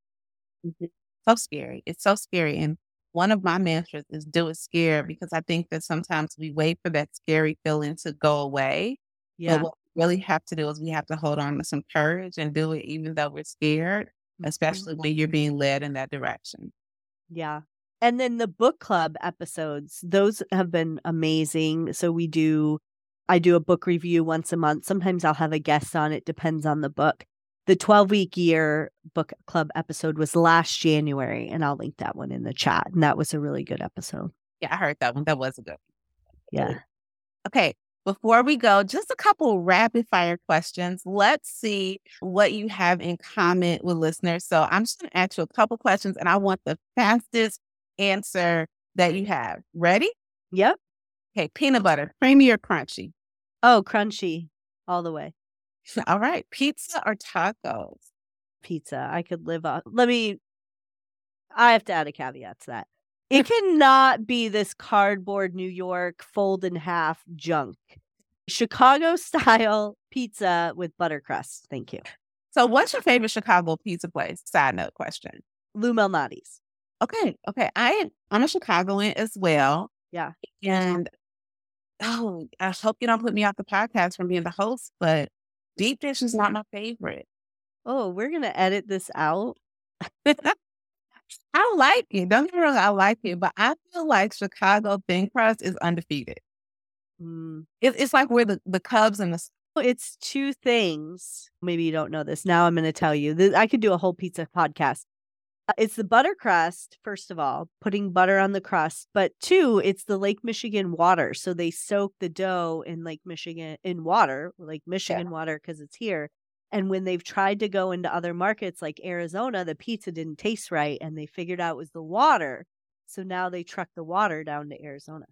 Mhm. 0.64 0.90
So 1.28 1.34
scary. 1.36 1.82
It's 1.86 2.02
so 2.02 2.14
scary. 2.16 2.58
And 2.58 2.78
one 3.12 3.30
of 3.32 3.42
my 3.44 3.58
mantras 3.58 4.04
is 4.10 4.24
do 4.24 4.48
it 4.48 4.56
scared 4.56 5.06
because 5.06 5.32
I 5.32 5.40
think 5.42 5.68
that 5.70 5.84
sometimes 5.84 6.34
we 6.38 6.50
wait 6.52 6.78
for 6.82 6.90
that 6.90 7.14
scary 7.14 7.58
feeling 7.64 7.96
to 8.02 8.12
go 8.12 8.40
away. 8.40 8.98
yeah 9.38 9.58
But 9.58 9.60
what 9.60 9.74
we 9.94 10.02
really 10.02 10.16
have 10.18 10.44
to 10.46 10.56
do 10.56 10.68
is 10.68 10.80
we 10.80 10.90
have 10.90 11.06
to 11.06 11.16
hold 11.16 11.38
on 11.38 11.58
to 11.58 11.64
some 11.64 11.82
courage 11.92 12.38
and 12.38 12.54
do 12.54 12.72
it 12.72 12.84
even 12.86 13.14
though 13.14 13.30
we're 13.30 13.44
scared, 13.44 14.10
especially 14.44 14.94
when 14.94 15.14
you're 15.14 15.28
being 15.28 15.56
led 15.58 15.82
in 15.82 15.92
that 15.94 16.10
direction. 16.10 16.72
Yeah. 17.28 17.62
And 18.00 18.18
then 18.18 18.38
the 18.38 18.48
book 18.48 18.80
club 18.80 19.16
episodes, 19.20 20.00
those 20.02 20.42
have 20.50 20.70
been 20.70 21.00
amazing. 21.04 21.92
So 21.92 22.10
we 22.10 22.26
do, 22.26 22.78
I 23.28 23.38
do 23.38 23.56
a 23.56 23.60
book 23.60 23.86
review 23.86 24.24
once 24.24 24.52
a 24.52 24.56
month. 24.56 24.84
Sometimes 24.84 25.24
I'll 25.24 25.34
have 25.34 25.52
a 25.52 25.58
guest 25.58 25.94
on, 25.96 26.12
it 26.12 26.24
depends 26.24 26.66
on 26.66 26.80
the 26.80 26.90
book. 26.90 27.24
The 27.66 27.76
12 27.76 28.10
week 28.10 28.36
year 28.36 28.90
book 29.14 29.32
club 29.46 29.70
episode 29.76 30.18
was 30.18 30.34
last 30.34 30.80
January, 30.80 31.48
and 31.48 31.64
I'll 31.64 31.76
link 31.76 31.94
that 31.98 32.16
one 32.16 32.32
in 32.32 32.42
the 32.42 32.52
chat. 32.52 32.88
And 32.92 33.04
that 33.04 33.16
was 33.16 33.32
a 33.32 33.40
really 33.40 33.62
good 33.62 33.80
episode. 33.80 34.32
Yeah, 34.60 34.72
I 34.72 34.76
heard 34.76 34.96
that 35.00 35.14
one. 35.14 35.24
That 35.24 35.38
was 35.38 35.58
a 35.58 35.62
good 35.62 35.70
one. 35.70 35.78
Yeah. 36.50 36.78
Okay. 37.46 37.74
Before 38.04 38.42
we 38.42 38.56
go, 38.56 38.82
just 38.82 39.12
a 39.12 39.16
couple 39.16 39.60
rapid 39.60 40.08
fire 40.08 40.36
questions. 40.48 41.02
Let's 41.04 41.48
see 41.48 42.00
what 42.18 42.52
you 42.52 42.68
have 42.68 43.00
in 43.00 43.16
common 43.16 43.78
with 43.84 43.96
listeners. 43.96 44.44
So 44.44 44.66
I'm 44.68 44.82
just 44.82 45.00
going 45.00 45.10
to 45.10 45.16
ask 45.16 45.36
you 45.36 45.44
a 45.44 45.46
couple 45.46 45.76
questions 45.78 46.16
and 46.16 46.28
I 46.28 46.36
want 46.36 46.60
the 46.64 46.76
fastest 46.96 47.60
answer 47.98 48.66
that 48.96 49.14
you 49.14 49.26
have. 49.26 49.60
Ready? 49.72 50.10
Yep. 50.50 50.80
Okay, 51.36 51.48
peanut 51.54 51.82
butter, 51.82 52.14
creamy 52.20 52.50
or 52.50 52.58
crunchy? 52.58 53.12
Oh, 53.62 53.82
crunchy 53.86 54.48
all 54.86 55.02
the 55.02 55.12
way. 55.12 55.34
All 56.06 56.20
right, 56.20 56.46
pizza 56.50 57.02
or 57.04 57.16
tacos? 57.16 57.98
Pizza. 58.62 59.08
I 59.10 59.22
could 59.22 59.46
live 59.46 59.66
on. 59.66 59.82
Let 59.84 60.06
me. 60.06 60.38
I 61.54 61.72
have 61.72 61.84
to 61.86 61.92
add 61.92 62.06
a 62.06 62.12
caveat 62.12 62.60
to 62.60 62.66
that. 62.68 62.86
It 63.30 63.46
cannot 63.48 64.26
be 64.26 64.48
this 64.48 64.74
cardboard 64.74 65.54
New 65.54 65.68
York 65.68 66.22
fold 66.22 66.64
in 66.64 66.76
half 66.76 67.22
junk. 67.34 67.76
Chicago 68.48 69.16
style 69.16 69.96
pizza 70.10 70.72
with 70.76 70.96
butter 70.98 71.20
crust. 71.20 71.66
Thank 71.68 71.92
you. 71.92 72.00
So, 72.52 72.66
what's 72.66 72.92
your 72.92 73.02
favorite 73.02 73.30
Chicago 73.30 73.76
pizza 73.76 74.08
place? 74.08 74.42
Side 74.44 74.76
note 74.76 74.94
question. 74.94 75.40
Lou 75.74 75.94
Malnati's. 75.94 76.60
Okay, 77.02 77.36
okay. 77.48 77.70
I 77.74 78.10
I'm 78.30 78.44
a 78.44 78.48
Chicagoan 78.48 79.12
as 79.12 79.32
well. 79.36 79.90
Yeah. 80.12 80.32
And 80.62 81.08
oh, 82.02 82.48
I 82.60 82.70
hope 82.70 82.98
you 83.00 83.06
don't 83.06 83.22
put 83.22 83.34
me 83.34 83.44
off 83.44 83.56
the 83.56 83.64
podcast 83.64 84.16
from 84.16 84.28
being 84.28 84.42
the 84.42 84.50
host, 84.50 84.92
but 85.00 85.28
deep 85.76 86.00
dish 86.00 86.22
is 86.22 86.34
not 86.34 86.52
my 86.52 86.62
favorite. 86.72 87.26
Oh, 87.86 88.08
we're 88.08 88.30
gonna 88.30 88.52
edit 88.54 88.88
this 88.88 89.10
out. 89.14 89.56
I 91.54 91.74
like 91.76 92.06
it. 92.10 92.28
Don't 92.28 92.44
get 92.44 92.54
me 92.54 92.60
wrong, 92.60 92.76
I 92.76 92.88
like 92.88 93.18
it, 93.24 93.38
but 93.38 93.52
I 93.56 93.74
feel 93.92 94.06
like 94.06 94.34
Chicago 94.34 95.02
thin 95.06 95.28
crust 95.30 95.62
is 95.62 95.76
undefeated. 95.76 96.38
Mm. 97.22 97.66
It, 97.80 97.94
it's 97.98 98.12
like 98.12 98.30
we're 98.30 98.44
the, 98.44 98.60
the 98.66 98.80
Cubs 98.80 99.20
and 99.20 99.34
the 99.34 99.42
It's 99.76 100.16
two 100.16 100.52
things. 100.52 101.50
Maybe 101.60 101.84
you 101.84 101.92
don't 101.92 102.10
know 102.10 102.24
this. 102.24 102.44
Now 102.44 102.66
I'm 102.66 102.74
going 102.74 102.84
to 102.84 102.92
tell 102.92 103.14
you. 103.14 103.54
I 103.54 103.66
could 103.66 103.80
do 103.80 103.92
a 103.92 103.98
whole 103.98 104.14
pizza 104.14 104.46
podcast. 104.56 105.04
Uh, 105.68 105.72
It's 105.78 105.96
the 105.96 106.04
butter 106.04 106.34
crust, 106.38 106.98
first 107.04 107.30
of 107.30 107.38
all, 107.38 107.68
putting 107.80 108.12
butter 108.12 108.38
on 108.38 108.52
the 108.52 108.60
crust. 108.60 109.08
But 109.14 109.32
two, 109.40 109.80
it's 109.84 110.04
the 110.04 110.18
Lake 110.18 110.40
Michigan 110.42 110.92
water. 110.92 111.34
So 111.34 111.54
they 111.54 111.70
soak 111.70 112.14
the 112.20 112.28
dough 112.28 112.82
in 112.86 113.04
Lake 113.04 113.20
Michigan 113.24 113.76
in 113.84 114.04
water, 114.04 114.52
Lake 114.58 114.82
Michigan 114.86 115.30
water, 115.30 115.60
because 115.60 115.80
it's 115.80 115.96
here. 115.96 116.30
And 116.72 116.88
when 116.88 117.04
they've 117.04 117.22
tried 117.22 117.60
to 117.60 117.68
go 117.68 117.92
into 117.92 118.12
other 118.12 118.32
markets 118.32 118.80
like 118.80 118.98
Arizona, 119.04 119.64
the 119.64 119.74
pizza 119.74 120.10
didn't 120.10 120.38
taste 120.38 120.70
right. 120.70 120.98
And 121.00 121.16
they 121.16 121.26
figured 121.26 121.60
out 121.60 121.74
it 121.74 121.76
was 121.76 121.90
the 121.90 122.02
water. 122.02 122.64
So 123.06 123.22
now 123.22 123.50
they 123.50 123.62
truck 123.62 123.88
the 123.94 124.02
water 124.04 124.42
down 124.42 124.70
to 124.70 124.82
Arizona. 124.82 125.26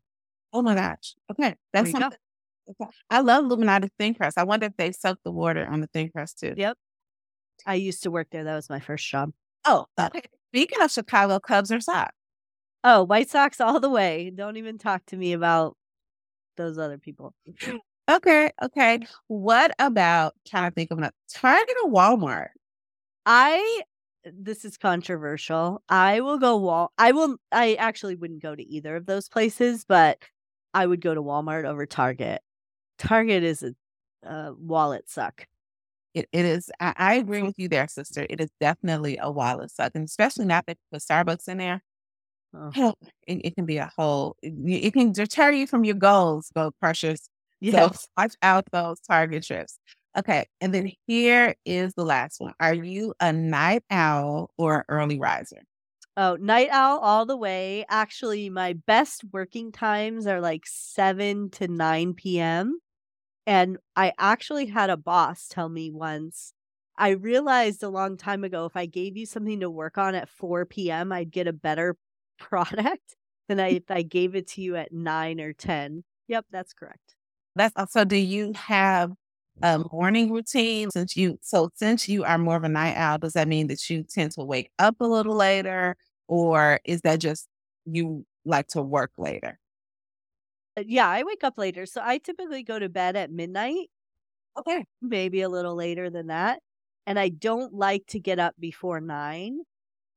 Oh 0.52 0.60
my 0.60 0.74
gosh. 0.74 1.14
Okay. 1.30 1.54
That's 1.72 1.92
something. 1.92 2.10
okay. 2.68 2.90
I 3.08 3.20
love 3.20 3.46
Lou 3.46 3.56
Malnati 3.56 3.88
thin 3.98 4.14
crust. 4.14 4.36
I 4.36 4.44
wonder 4.44 4.66
if 4.66 4.76
they 4.76 4.92
soak 4.92 5.18
the 5.24 5.32
water 5.32 5.66
on 5.66 5.80
the 5.80 5.86
thin 5.86 6.10
crust 6.10 6.40
too. 6.40 6.52
Yep. 6.56 6.76
I 7.64 7.74
used 7.76 8.02
to 8.02 8.10
work 8.10 8.28
there. 8.30 8.44
That 8.44 8.56
was 8.56 8.68
my 8.68 8.80
first 8.80 9.08
job. 9.08 9.30
Oh, 9.64 9.86
okay. 9.98 10.22
Speaking 10.52 10.80
of 10.82 10.90
Chicago 10.90 11.38
Cubs 11.38 11.70
or 11.70 11.80
Sox, 11.80 12.12
Oh, 12.82 13.02
White 13.02 13.28
Sox 13.28 13.60
all 13.60 13.78
the 13.78 13.90
way. 13.90 14.30
Don't 14.34 14.56
even 14.56 14.78
talk 14.78 15.04
to 15.06 15.16
me 15.16 15.32
about 15.32 15.76
those 16.56 16.78
other 16.78 16.98
people. 16.98 17.34
Okay, 18.10 18.50
okay. 18.60 18.98
What 19.28 19.70
about 19.78 20.34
trying 20.44 20.68
to 20.68 20.74
think 20.74 20.90
of 20.90 20.98
a 20.98 21.12
Target 21.32 21.76
or 21.84 21.92
Walmart? 21.92 22.48
I 23.24 23.82
this 24.24 24.64
is 24.64 24.76
controversial. 24.76 25.80
I 25.88 26.20
will 26.20 26.38
go 26.38 26.56
wall 26.56 26.92
I 26.98 27.12
will 27.12 27.36
I 27.52 27.74
actually 27.74 28.16
wouldn't 28.16 28.42
go 28.42 28.56
to 28.56 28.62
either 28.64 28.96
of 28.96 29.06
those 29.06 29.28
places, 29.28 29.84
but 29.84 30.18
I 30.74 30.86
would 30.86 31.00
go 31.00 31.14
to 31.14 31.22
Walmart 31.22 31.64
over 31.64 31.86
Target. 31.86 32.42
Target 32.98 33.44
is 33.44 33.62
a, 33.62 33.74
a 34.28 34.54
wallet 34.54 35.08
suck. 35.08 35.46
It, 36.14 36.28
it 36.32 36.44
is. 36.44 36.70
I, 36.80 36.92
I 36.96 37.14
agree 37.14 37.42
with 37.42 37.58
you 37.58 37.68
there, 37.68 37.86
sister. 37.88 38.26
It 38.28 38.40
is 38.40 38.50
definitely 38.60 39.18
a 39.20 39.30
wallet 39.30 39.70
suck, 39.70 39.92
and 39.94 40.04
especially 40.04 40.46
now 40.46 40.62
that 40.66 40.76
you 40.78 40.96
put 40.96 41.02
Starbucks 41.02 41.48
in 41.48 41.58
there. 41.58 41.82
Oh. 42.52 42.94
It, 43.26 43.40
it 43.44 43.54
can 43.54 43.64
be 43.64 43.76
a 43.76 43.90
whole. 43.96 44.36
It, 44.42 44.52
it 44.66 44.92
can 44.92 45.12
deter 45.12 45.52
you 45.52 45.66
from 45.66 45.84
your 45.84 45.94
goals, 45.94 46.50
goal 46.54 46.72
crushers. 46.80 47.28
Yeah. 47.60 47.90
So 47.90 47.98
watch 48.16 48.34
out 48.42 48.64
those 48.72 49.00
Target 49.00 49.44
trips. 49.44 49.78
Okay, 50.18 50.46
and 50.60 50.74
then 50.74 50.90
here 51.06 51.54
is 51.64 51.94
the 51.94 52.04
last 52.04 52.40
one. 52.40 52.54
Are 52.58 52.74
you 52.74 53.14
a 53.20 53.32
night 53.32 53.84
owl 53.90 54.50
or 54.56 54.78
an 54.78 54.84
early 54.88 55.20
riser? 55.20 55.62
Oh, 56.16 56.36
night 56.36 56.68
owl 56.72 56.98
all 56.98 57.24
the 57.26 57.36
way. 57.36 57.84
Actually, 57.88 58.50
my 58.50 58.72
best 58.72 59.22
working 59.32 59.70
times 59.70 60.26
are 60.26 60.40
like 60.40 60.62
7 60.66 61.50
to 61.50 61.68
9 61.68 62.14
p.m. 62.14 62.80
And 63.46 63.78
I 63.96 64.12
actually 64.18 64.66
had 64.66 64.90
a 64.90 64.96
boss 64.96 65.48
tell 65.48 65.68
me 65.68 65.90
once, 65.90 66.52
I 66.96 67.10
realized 67.10 67.82
a 67.82 67.88
long 67.88 68.16
time 68.16 68.44
ago 68.44 68.66
if 68.66 68.76
I 68.76 68.86
gave 68.86 69.16
you 69.16 69.26
something 69.26 69.60
to 69.60 69.70
work 69.70 69.96
on 69.98 70.14
at 70.14 70.28
4 70.28 70.90
p.m., 70.90 71.12
I'd 71.12 71.30
get 71.30 71.46
a 71.46 71.52
better 71.52 71.96
product 72.38 73.16
than 73.48 73.60
I, 73.60 73.68
if 73.68 73.90
I 73.90 74.02
gave 74.02 74.34
it 74.34 74.48
to 74.48 74.62
you 74.62 74.76
at 74.76 74.92
9 74.92 75.40
or 75.40 75.52
10. 75.52 76.04
Yep, 76.28 76.46
that's 76.50 76.72
correct. 76.72 77.16
That's 77.56 77.74
also. 77.76 78.04
Do 78.04 78.16
you 78.16 78.52
have 78.54 79.12
a 79.62 79.80
morning 79.92 80.32
routine? 80.32 80.90
Since 80.90 81.16
you 81.16 81.38
so 81.42 81.70
since 81.74 82.08
you 82.08 82.24
are 82.24 82.38
more 82.38 82.56
of 82.56 82.64
a 82.64 82.68
night 82.68 82.96
owl, 82.96 83.18
does 83.18 83.34
that 83.34 83.48
mean 83.48 83.68
that 83.68 83.88
you 83.90 84.02
tend 84.04 84.32
to 84.32 84.44
wake 84.44 84.70
up 84.78 84.96
a 85.00 85.04
little 85.06 85.34
later, 85.36 85.96
or 86.28 86.80
is 86.84 87.02
that 87.02 87.20
just 87.20 87.48
you 87.86 88.26
like 88.44 88.68
to 88.68 88.82
work 88.82 89.12
later? 89.18 89.59
Uh, 90.76 90.82
Yeah, 90.86 91.08
I 91.08 91.22
wake 91.22 91.44
up 91.44 91.58
later. 91.58 91.86
So 91.86 92.00
I 92.04 92.18
typically 92.18 92.62
go 92.62 92.78
to 92.78 92.88
bed 92.88 93.16
at 93.16 93.30
midnight, 93.30 93.90
Okay. 94.56 94.84
maybe 95.02 95.42
a 95.42 95.48
little 95.48 95.74
later 95.74 96.10
than 96.10 96.28
that. 96.28 96.60
And 97.06 97.18
I 97.18 97.28
don't 97.28 97.74
like 97.74 98.06
to 98.08 98.20
get 98.20 98.38
up 98.38 98.54
before 98.58 99.00
9. 99.00 99.60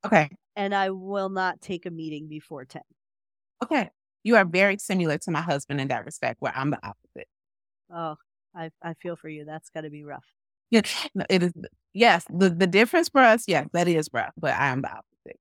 Okay. 0.06 0.30
and 0.56 0.74
I 0.76 0.90
will 0.92 1.30
not 1.30 1.62
take 1.62 1.86
a 1.86 1.92
meeting 1.92 2.28
before 2.28 2.66
10. 2.66 2.84
Okay. 3.64 3.90
You 4.24 4.36
are 4.38 4.46
very 4.46 4.78
similar 4.78 5.18
to 5.20 5.32
my 5.32 5.42
husband 5.42 5.82
in 5.82 5.88
that 5.90 6.06
respect, 6.06 6.38
where 6.42 6.54
I'm 6.56 6.70
the 6.72 6.80
opposite. 6.86 7.28
Oh, 7.90 8.18
I 8.56 8.72
I 8.82 8.94
feel 8.96 9.16
for 9.16 9.30
you. 9.30 9.46
That's 9.46 9.70
got 9.70 9.82
to 9.82 9.90
be 9.90 10.04
rough. 10.04 10.26
Yeah, 10.72 10.82
no, 11.14 11.26
it 11.30 11.44
is. 11.44 11.54
Yes, 11.94 12.26
the 12.30 12.50
the 12.50 12.68
difference 12.68 13.10
for 13.10 13.22
us, 13.22 13.44
yes, 13.48 13.68
that 13.74 13.88
is 13.88 14.10
rough, 14.14 14.34
but 14.38 14.54
I 14.54 14.68
am 14.70 14.82
the 14.82 14.90
opposite. 14.92 15.40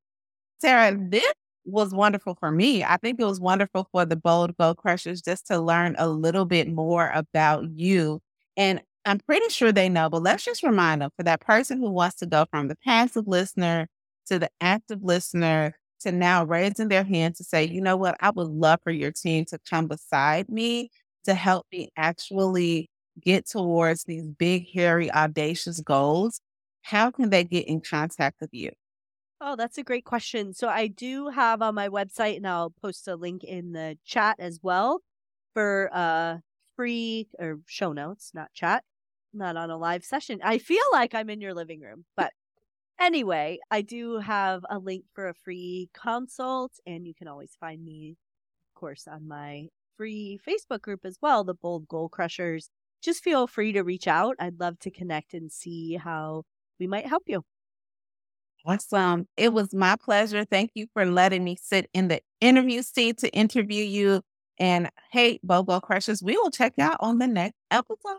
Sara, 0.60 0.96
this 0.98 1.32
was 1.64 1.92
wonderful 1.94 2.36
for 2.38 2.50
me. 2.50 2.84
I 2.84 2.96
think 2.96 3.20
it 3.20 3.24
was 3.24 3.40
wonderful 3.40 3.88
for 3.92 4.04
the 4.04 4.16
bold 4.16 4.56
goal 4.56 4.74
crushers 4.74 5.22
just 5.22 5.46
to 5.48 5.58
learn 5.60 5.94
a 5.98 6.08
little 6.08 6.44
bit 6.44 6.68
more 6.72 7.10
about 7.14 7.64
you. 7.78 8.20
And 8.56 8.80
I'm 9.04 9.18
pretty 9.20 9.48
sure 9.48 9.72
they 9.72 9.88
know, 9.88 10.08
but 10.10 10.22
let's 10.22 10.44
just 10.44 10.62
remind 10.62 11.02
them 11.02 11.10
for 11.16 11.22
that 11.24 11.40
person 11.40 11.78
who 11.78 11.90
wants 11.90 12.16
to 12.16 12.26
go 12.26 12.46
from 12.50 12.68
the 12.68 12.76
passive 12.84 13.26
listener 13.26 13.88
to 14.26 14.38
the 14.38 14.50
active 14.60 15.02
listener 15.02 15.74
to 16.00 16.12
now 16.12 16.44
raising 16.44 16.88
their 16.88 17.04
hand 17.04 17.36
to 17.36 17.44
say, 17.44 17.64
you 17.64 17.80
know 17.80 17.96
what, 17.96 18.16
I 18.20 18.30
would 18.30 18.48
love 18.48 18.80
for 18.82 18.92
your 18.92 19.12
team 19.12 19.44
to 19.46 19.58
come 19.68 19.88
beside 19.88 20.48
me 20.48 20.90
to 21.24 21.34
help 21.34 21.66
me 21.72 21.90
actually 21.96 22.90
get 23.20 23.46
towards 23.48 24.04
these 24.04 24.26
big, 24.26 24.66
hairy, 24.72 25.10
audacious 25.12 25.80
goals. 25.80 26.40
How 26.82 27.10
can 27.10 27.30
they 27.30 27.44
get 27.44 27.66
in 27.68 27.80
contact 27.80 28.40
with 28.40 28.50
you? 28.52 28.70
Oh, 29.44 29.56
that's 29.56 29.76
a 29.76 29.82
great 29.82 30.04
question. 30.04 30.54
So 30.54 30.68
I 30.68 30.86
do 30.86 31.28
have 31.28 31.62
on 31.62 31.74
my 31.74 31.88
website, 31.88 32.36
and 32.36 32.46
I'll 32.46 32.70
post 32.70 33.08
a 33.08 33.16
link 33.16 33.42
in 33.42 33.72
the 33.72 33.98
chat 34.04 34.36
as 34.38 34.60
well 34.62 35.00
for 35.52 35.90
uh 35.92 36.38
free 36.76 37.28
or 37.38 37.58
show 37.66 37.92
notes, 37.92 38.30
not 38.34 38.52
chat, 38.54 38.84
not 39.34 39.56
on 39.56 39.68
a 39.70 39.76
live 39.76 40.04
session. 40.04 40.40
I 40.44 40.58
feel 40.58 40.84
like 40.92 41.14
I'm 41.14 41.28
in 41.28 41.40
your 41.40 41.54
living 41.54 41.80
room, 41.80 42.04
but 42.16 42.32
anyway, 43.00 43.58
I 43.70 43.82
do 43.82 44.18
have 44.18 44.64
a 44.70 44.78
link 44.78 45.04
for 45.14 45.28
a 45.28 45.34
free 45.34 45.90
consult, 45.92 46.72
and 46.86 47.06
you 47.06 47.14
can 47.14 47.28
always 47.28 47.56
find 47.60 47.84
me, 47.84 48.16
of 48.74 48.80
course, 48.80 49.08
on 49.08 49.26
my 49.28 49.68
free 49.96 50.38
Facebook 50.46 50.82
group 50.82 51.00
as 51.04 51.18
well, 51.20 51.44
the 51.44 51.54
Bold 51.54 51.88
Goal 51.88 52.08
Crushers. 52.08 52.70
Just 53.02 53.24
feel 53.24 53.46
free 53.48 53.72
to 53.72 53.82
reach 53.82 54.06
out. 54.08 54.36
I'd 54.38 54.60
love 54.60 54.78
to 54.80 54.90
connect 54.90 55.34
and 55.34 55.50
see 55.52 55.96
how 55.96 56.44
we 56.78 56.86
might 56.86 57.06
help 57.06 57.24
you. 57.26 57.44
Awesome. 58.64 59.26
It 59.36 59.52
was 59.52 59.74
my 59.74 59.96
pleasure. 59.96 60.44
Thank 60.44 60.70
you 60.74 60.86
for 60.92 61.04
letting 61.04 61.42
me 61.44 61.56
sit 61.60 61.88
in 61.92 62.08
the 62.08 62.20
interview 62.40 62.82
seat 62.82 63.18
to 63.18 63.28
interview 63.30 63.84
you. 63.84 64.22
And 64.58 64.90
hey, 65.10 65.40
Bobo 65.42 65.80
Crushers, 65.80 66.22
we 66.22 66.36
will 66.36 66.50
check 66.50 66.74
out 66.78 66.98
on 67.00 67.18
the 67.18 67.26
next 67.26 67.56
episode. 67.70 68.18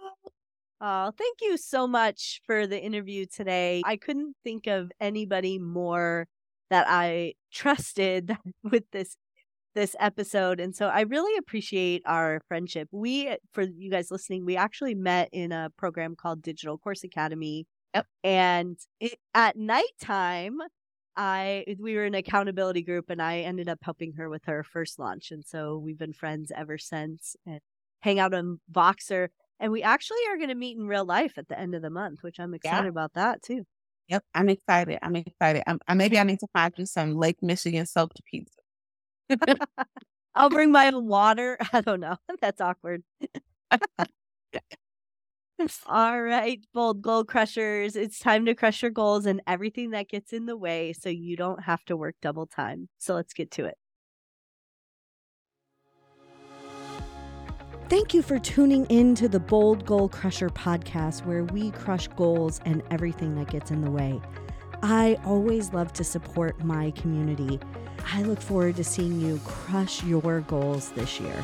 Oh, 0.82 1.12
thank 1.18 1.38
you 1.42 1.56
so 1.56 1.88
much 1.88 2.42
for 2.46 2.68
the 2.68 2.82
interview 2.82 3.26
today. 3.26 3.82
I 3.86 3.96
couldn't 3.96 4.36
think 4.44 4.68
of 4.68 4.92
anybody 5.00 5.58
more 5.58 6.28
that 6.70 6.86
I 6.90 7.36
trusted 7.54 8.36
with 8.64 8.84
this 8.92 9.16
this 9.76 9.96
episode 10.00 10.60
and 10.60 10.76
so 10.76 10.86
I 10.86 11.02
really 11.02 11.36
appreciate 11.38 12.04
our 12.06 12.42
friendship. 12.48 12.90
We 12.92 13.36
for 13.54 13.64
you 13.64 13.90
guys 13.90 14.12
listening, 14.12 14.46
we 14.46 14.56
actually 14.56 14.94
met 14.94 15.30
in 15.32 15.52
a 15.52 15.72
program 15.78 16.16
called 16.16 16.44
Digital 16.44 16.78
Course 16.78 17.04
Academy. 17.04 17.66
Yep. 17.94 18.08
And 18.24 18.78
it, 19.00 19.20
at 19.34 19.56
nighttime, 19.56 20.58
I 21.16 21.66
we 21.80 21.96
were 21.96 22.06
an 22.06 22.16
accountability 22.16 22.82
group 22.82 23.10
and 23.10 23.22
I 23.22 23.40
ended 23.40 23.70
up 23.70 23.80
helping 23.82 24.14
her 24.14 24.30
with 24.30 24.46
her 24.46 24.64
first 24.64 24.98
launch 24.98 25.30
and 25.30 25.46
so 25.46 25.78
we've 25.78 25.98
been 25.98 26.14
friends 26.14 26.52
ever 26.56 26.80
since 26.80 27.36
and 27.46 27.60
hang 28.02 28.20
out 28.20 28.34
on 28.34 28.60
Voxer 28.72 29.28
and 29.60 29.72
we 29.72 29.84
actually 29.84 30.18
are 30.30 30.38
going 30.38 30.50
to 30.50 30.56
meet 30.56 30.78
in 30.78 30.88
real 30.88 31.06
life 31.06 31.38
at 31.38 31.48
the 31.48 31.58
end 31.58 31.76
of 31.76 31.82
the 31.82 31.90
month, 31.90 32.22
which 32.22 32.40
I'm 32.40 32.54
excited 32.54 32.90
about 32.90 33.14
that 33.14 33.42
too. 33.42 33.64
Yep, 34.10 34.24
I'm 34.36 34.50
excited. 34.50 35.00
I'm 35.02 35.16
excited. 35.16 35.64
I'm, 35.66 35.80
I, 35.88 35.94
maybe 35.94 36.20
I 36.20 36.24
need 36.24 36.40
to 36.40 36.48
find 36.52 36.74
you 36.78 36.86
some 36.86 37.16
Lake 37.16 37.42
Michigan 37.42 37.86
soaked 37.86 38.20
pizza. 38.30 38.60
I'll 40.36 40.50
bring 40.50 40.72
my 40.72 40.90
water. 40.94 41.58
I 41.74 41.82
don't 41.82 42.02
know. 42.02 42.18
That's 42.42 42.60
awkward. 42.60 43.04
All 45.88 46.22
right, 46.22 46.60
bold 46.74 47.02
goal 47.02 47.24
crushers. 47.24 47.96
It's 47.96 48.20
time 48.20 48.46
to 48.46 48.56
crush 48.56 48.82
your 48.82 48.92
goals 48.92 49.26
and 49.26 49.42
everything 49.48 49.92
that 49.92 50.10
gets 50.10 50.34
in 50.34 50.46
the 50.46 50.58
way 50.58 50.94
so 50.94 51.10
you 51.10 51.36
don't 51.36 51.64
have 51.64 51.84
to 51.86 51.98
work 51.98 52.16
double 52.22 52.48
time. 52.48 52.90
So 52.98 53.16
let's 53.16 53.34
get 53.34 53.52
to 53.52 53.66
it. 53.66 53.78
Thank 57.90 58.14
you 58.14 58.22
for 58.22 58.40
tuning 58.40 58.86
in 58.86 59.14
to 59.16 59.28
the 59.28 59.40
Bold 59.40 59.86
Goal 59.86 60.10
Crusher 60.10 60.50
podcast, 60.50 61.26
where 61.26 61.44
we 61.44 61.72
crush 61.72 62.08
goals 62.08 62.60
and 62.66 62.82
everything 62.90 63.36
that 63.36 63.52
gets 63.52 63.70
in 63.72 63.82
the 63.82 63.92
way. 63.92 64.20
I 64.82 65.18
always 65.26 65.74
love 65.74 65.94
to 65.94 66.04
support 66.04 66.64
my 66.64 66.92
community. 66.92 67.60
I 68.12 68.24
look 68.24 68.42
forward 68.42 68.78
to 68.78 68.84
seeing 68.84 69.22
you 69.22 69.40
crush 69.46 70.04
your 70.04 70.42
goals 70.42 70.92
this 70.94 71.20
year. 71.20 71.44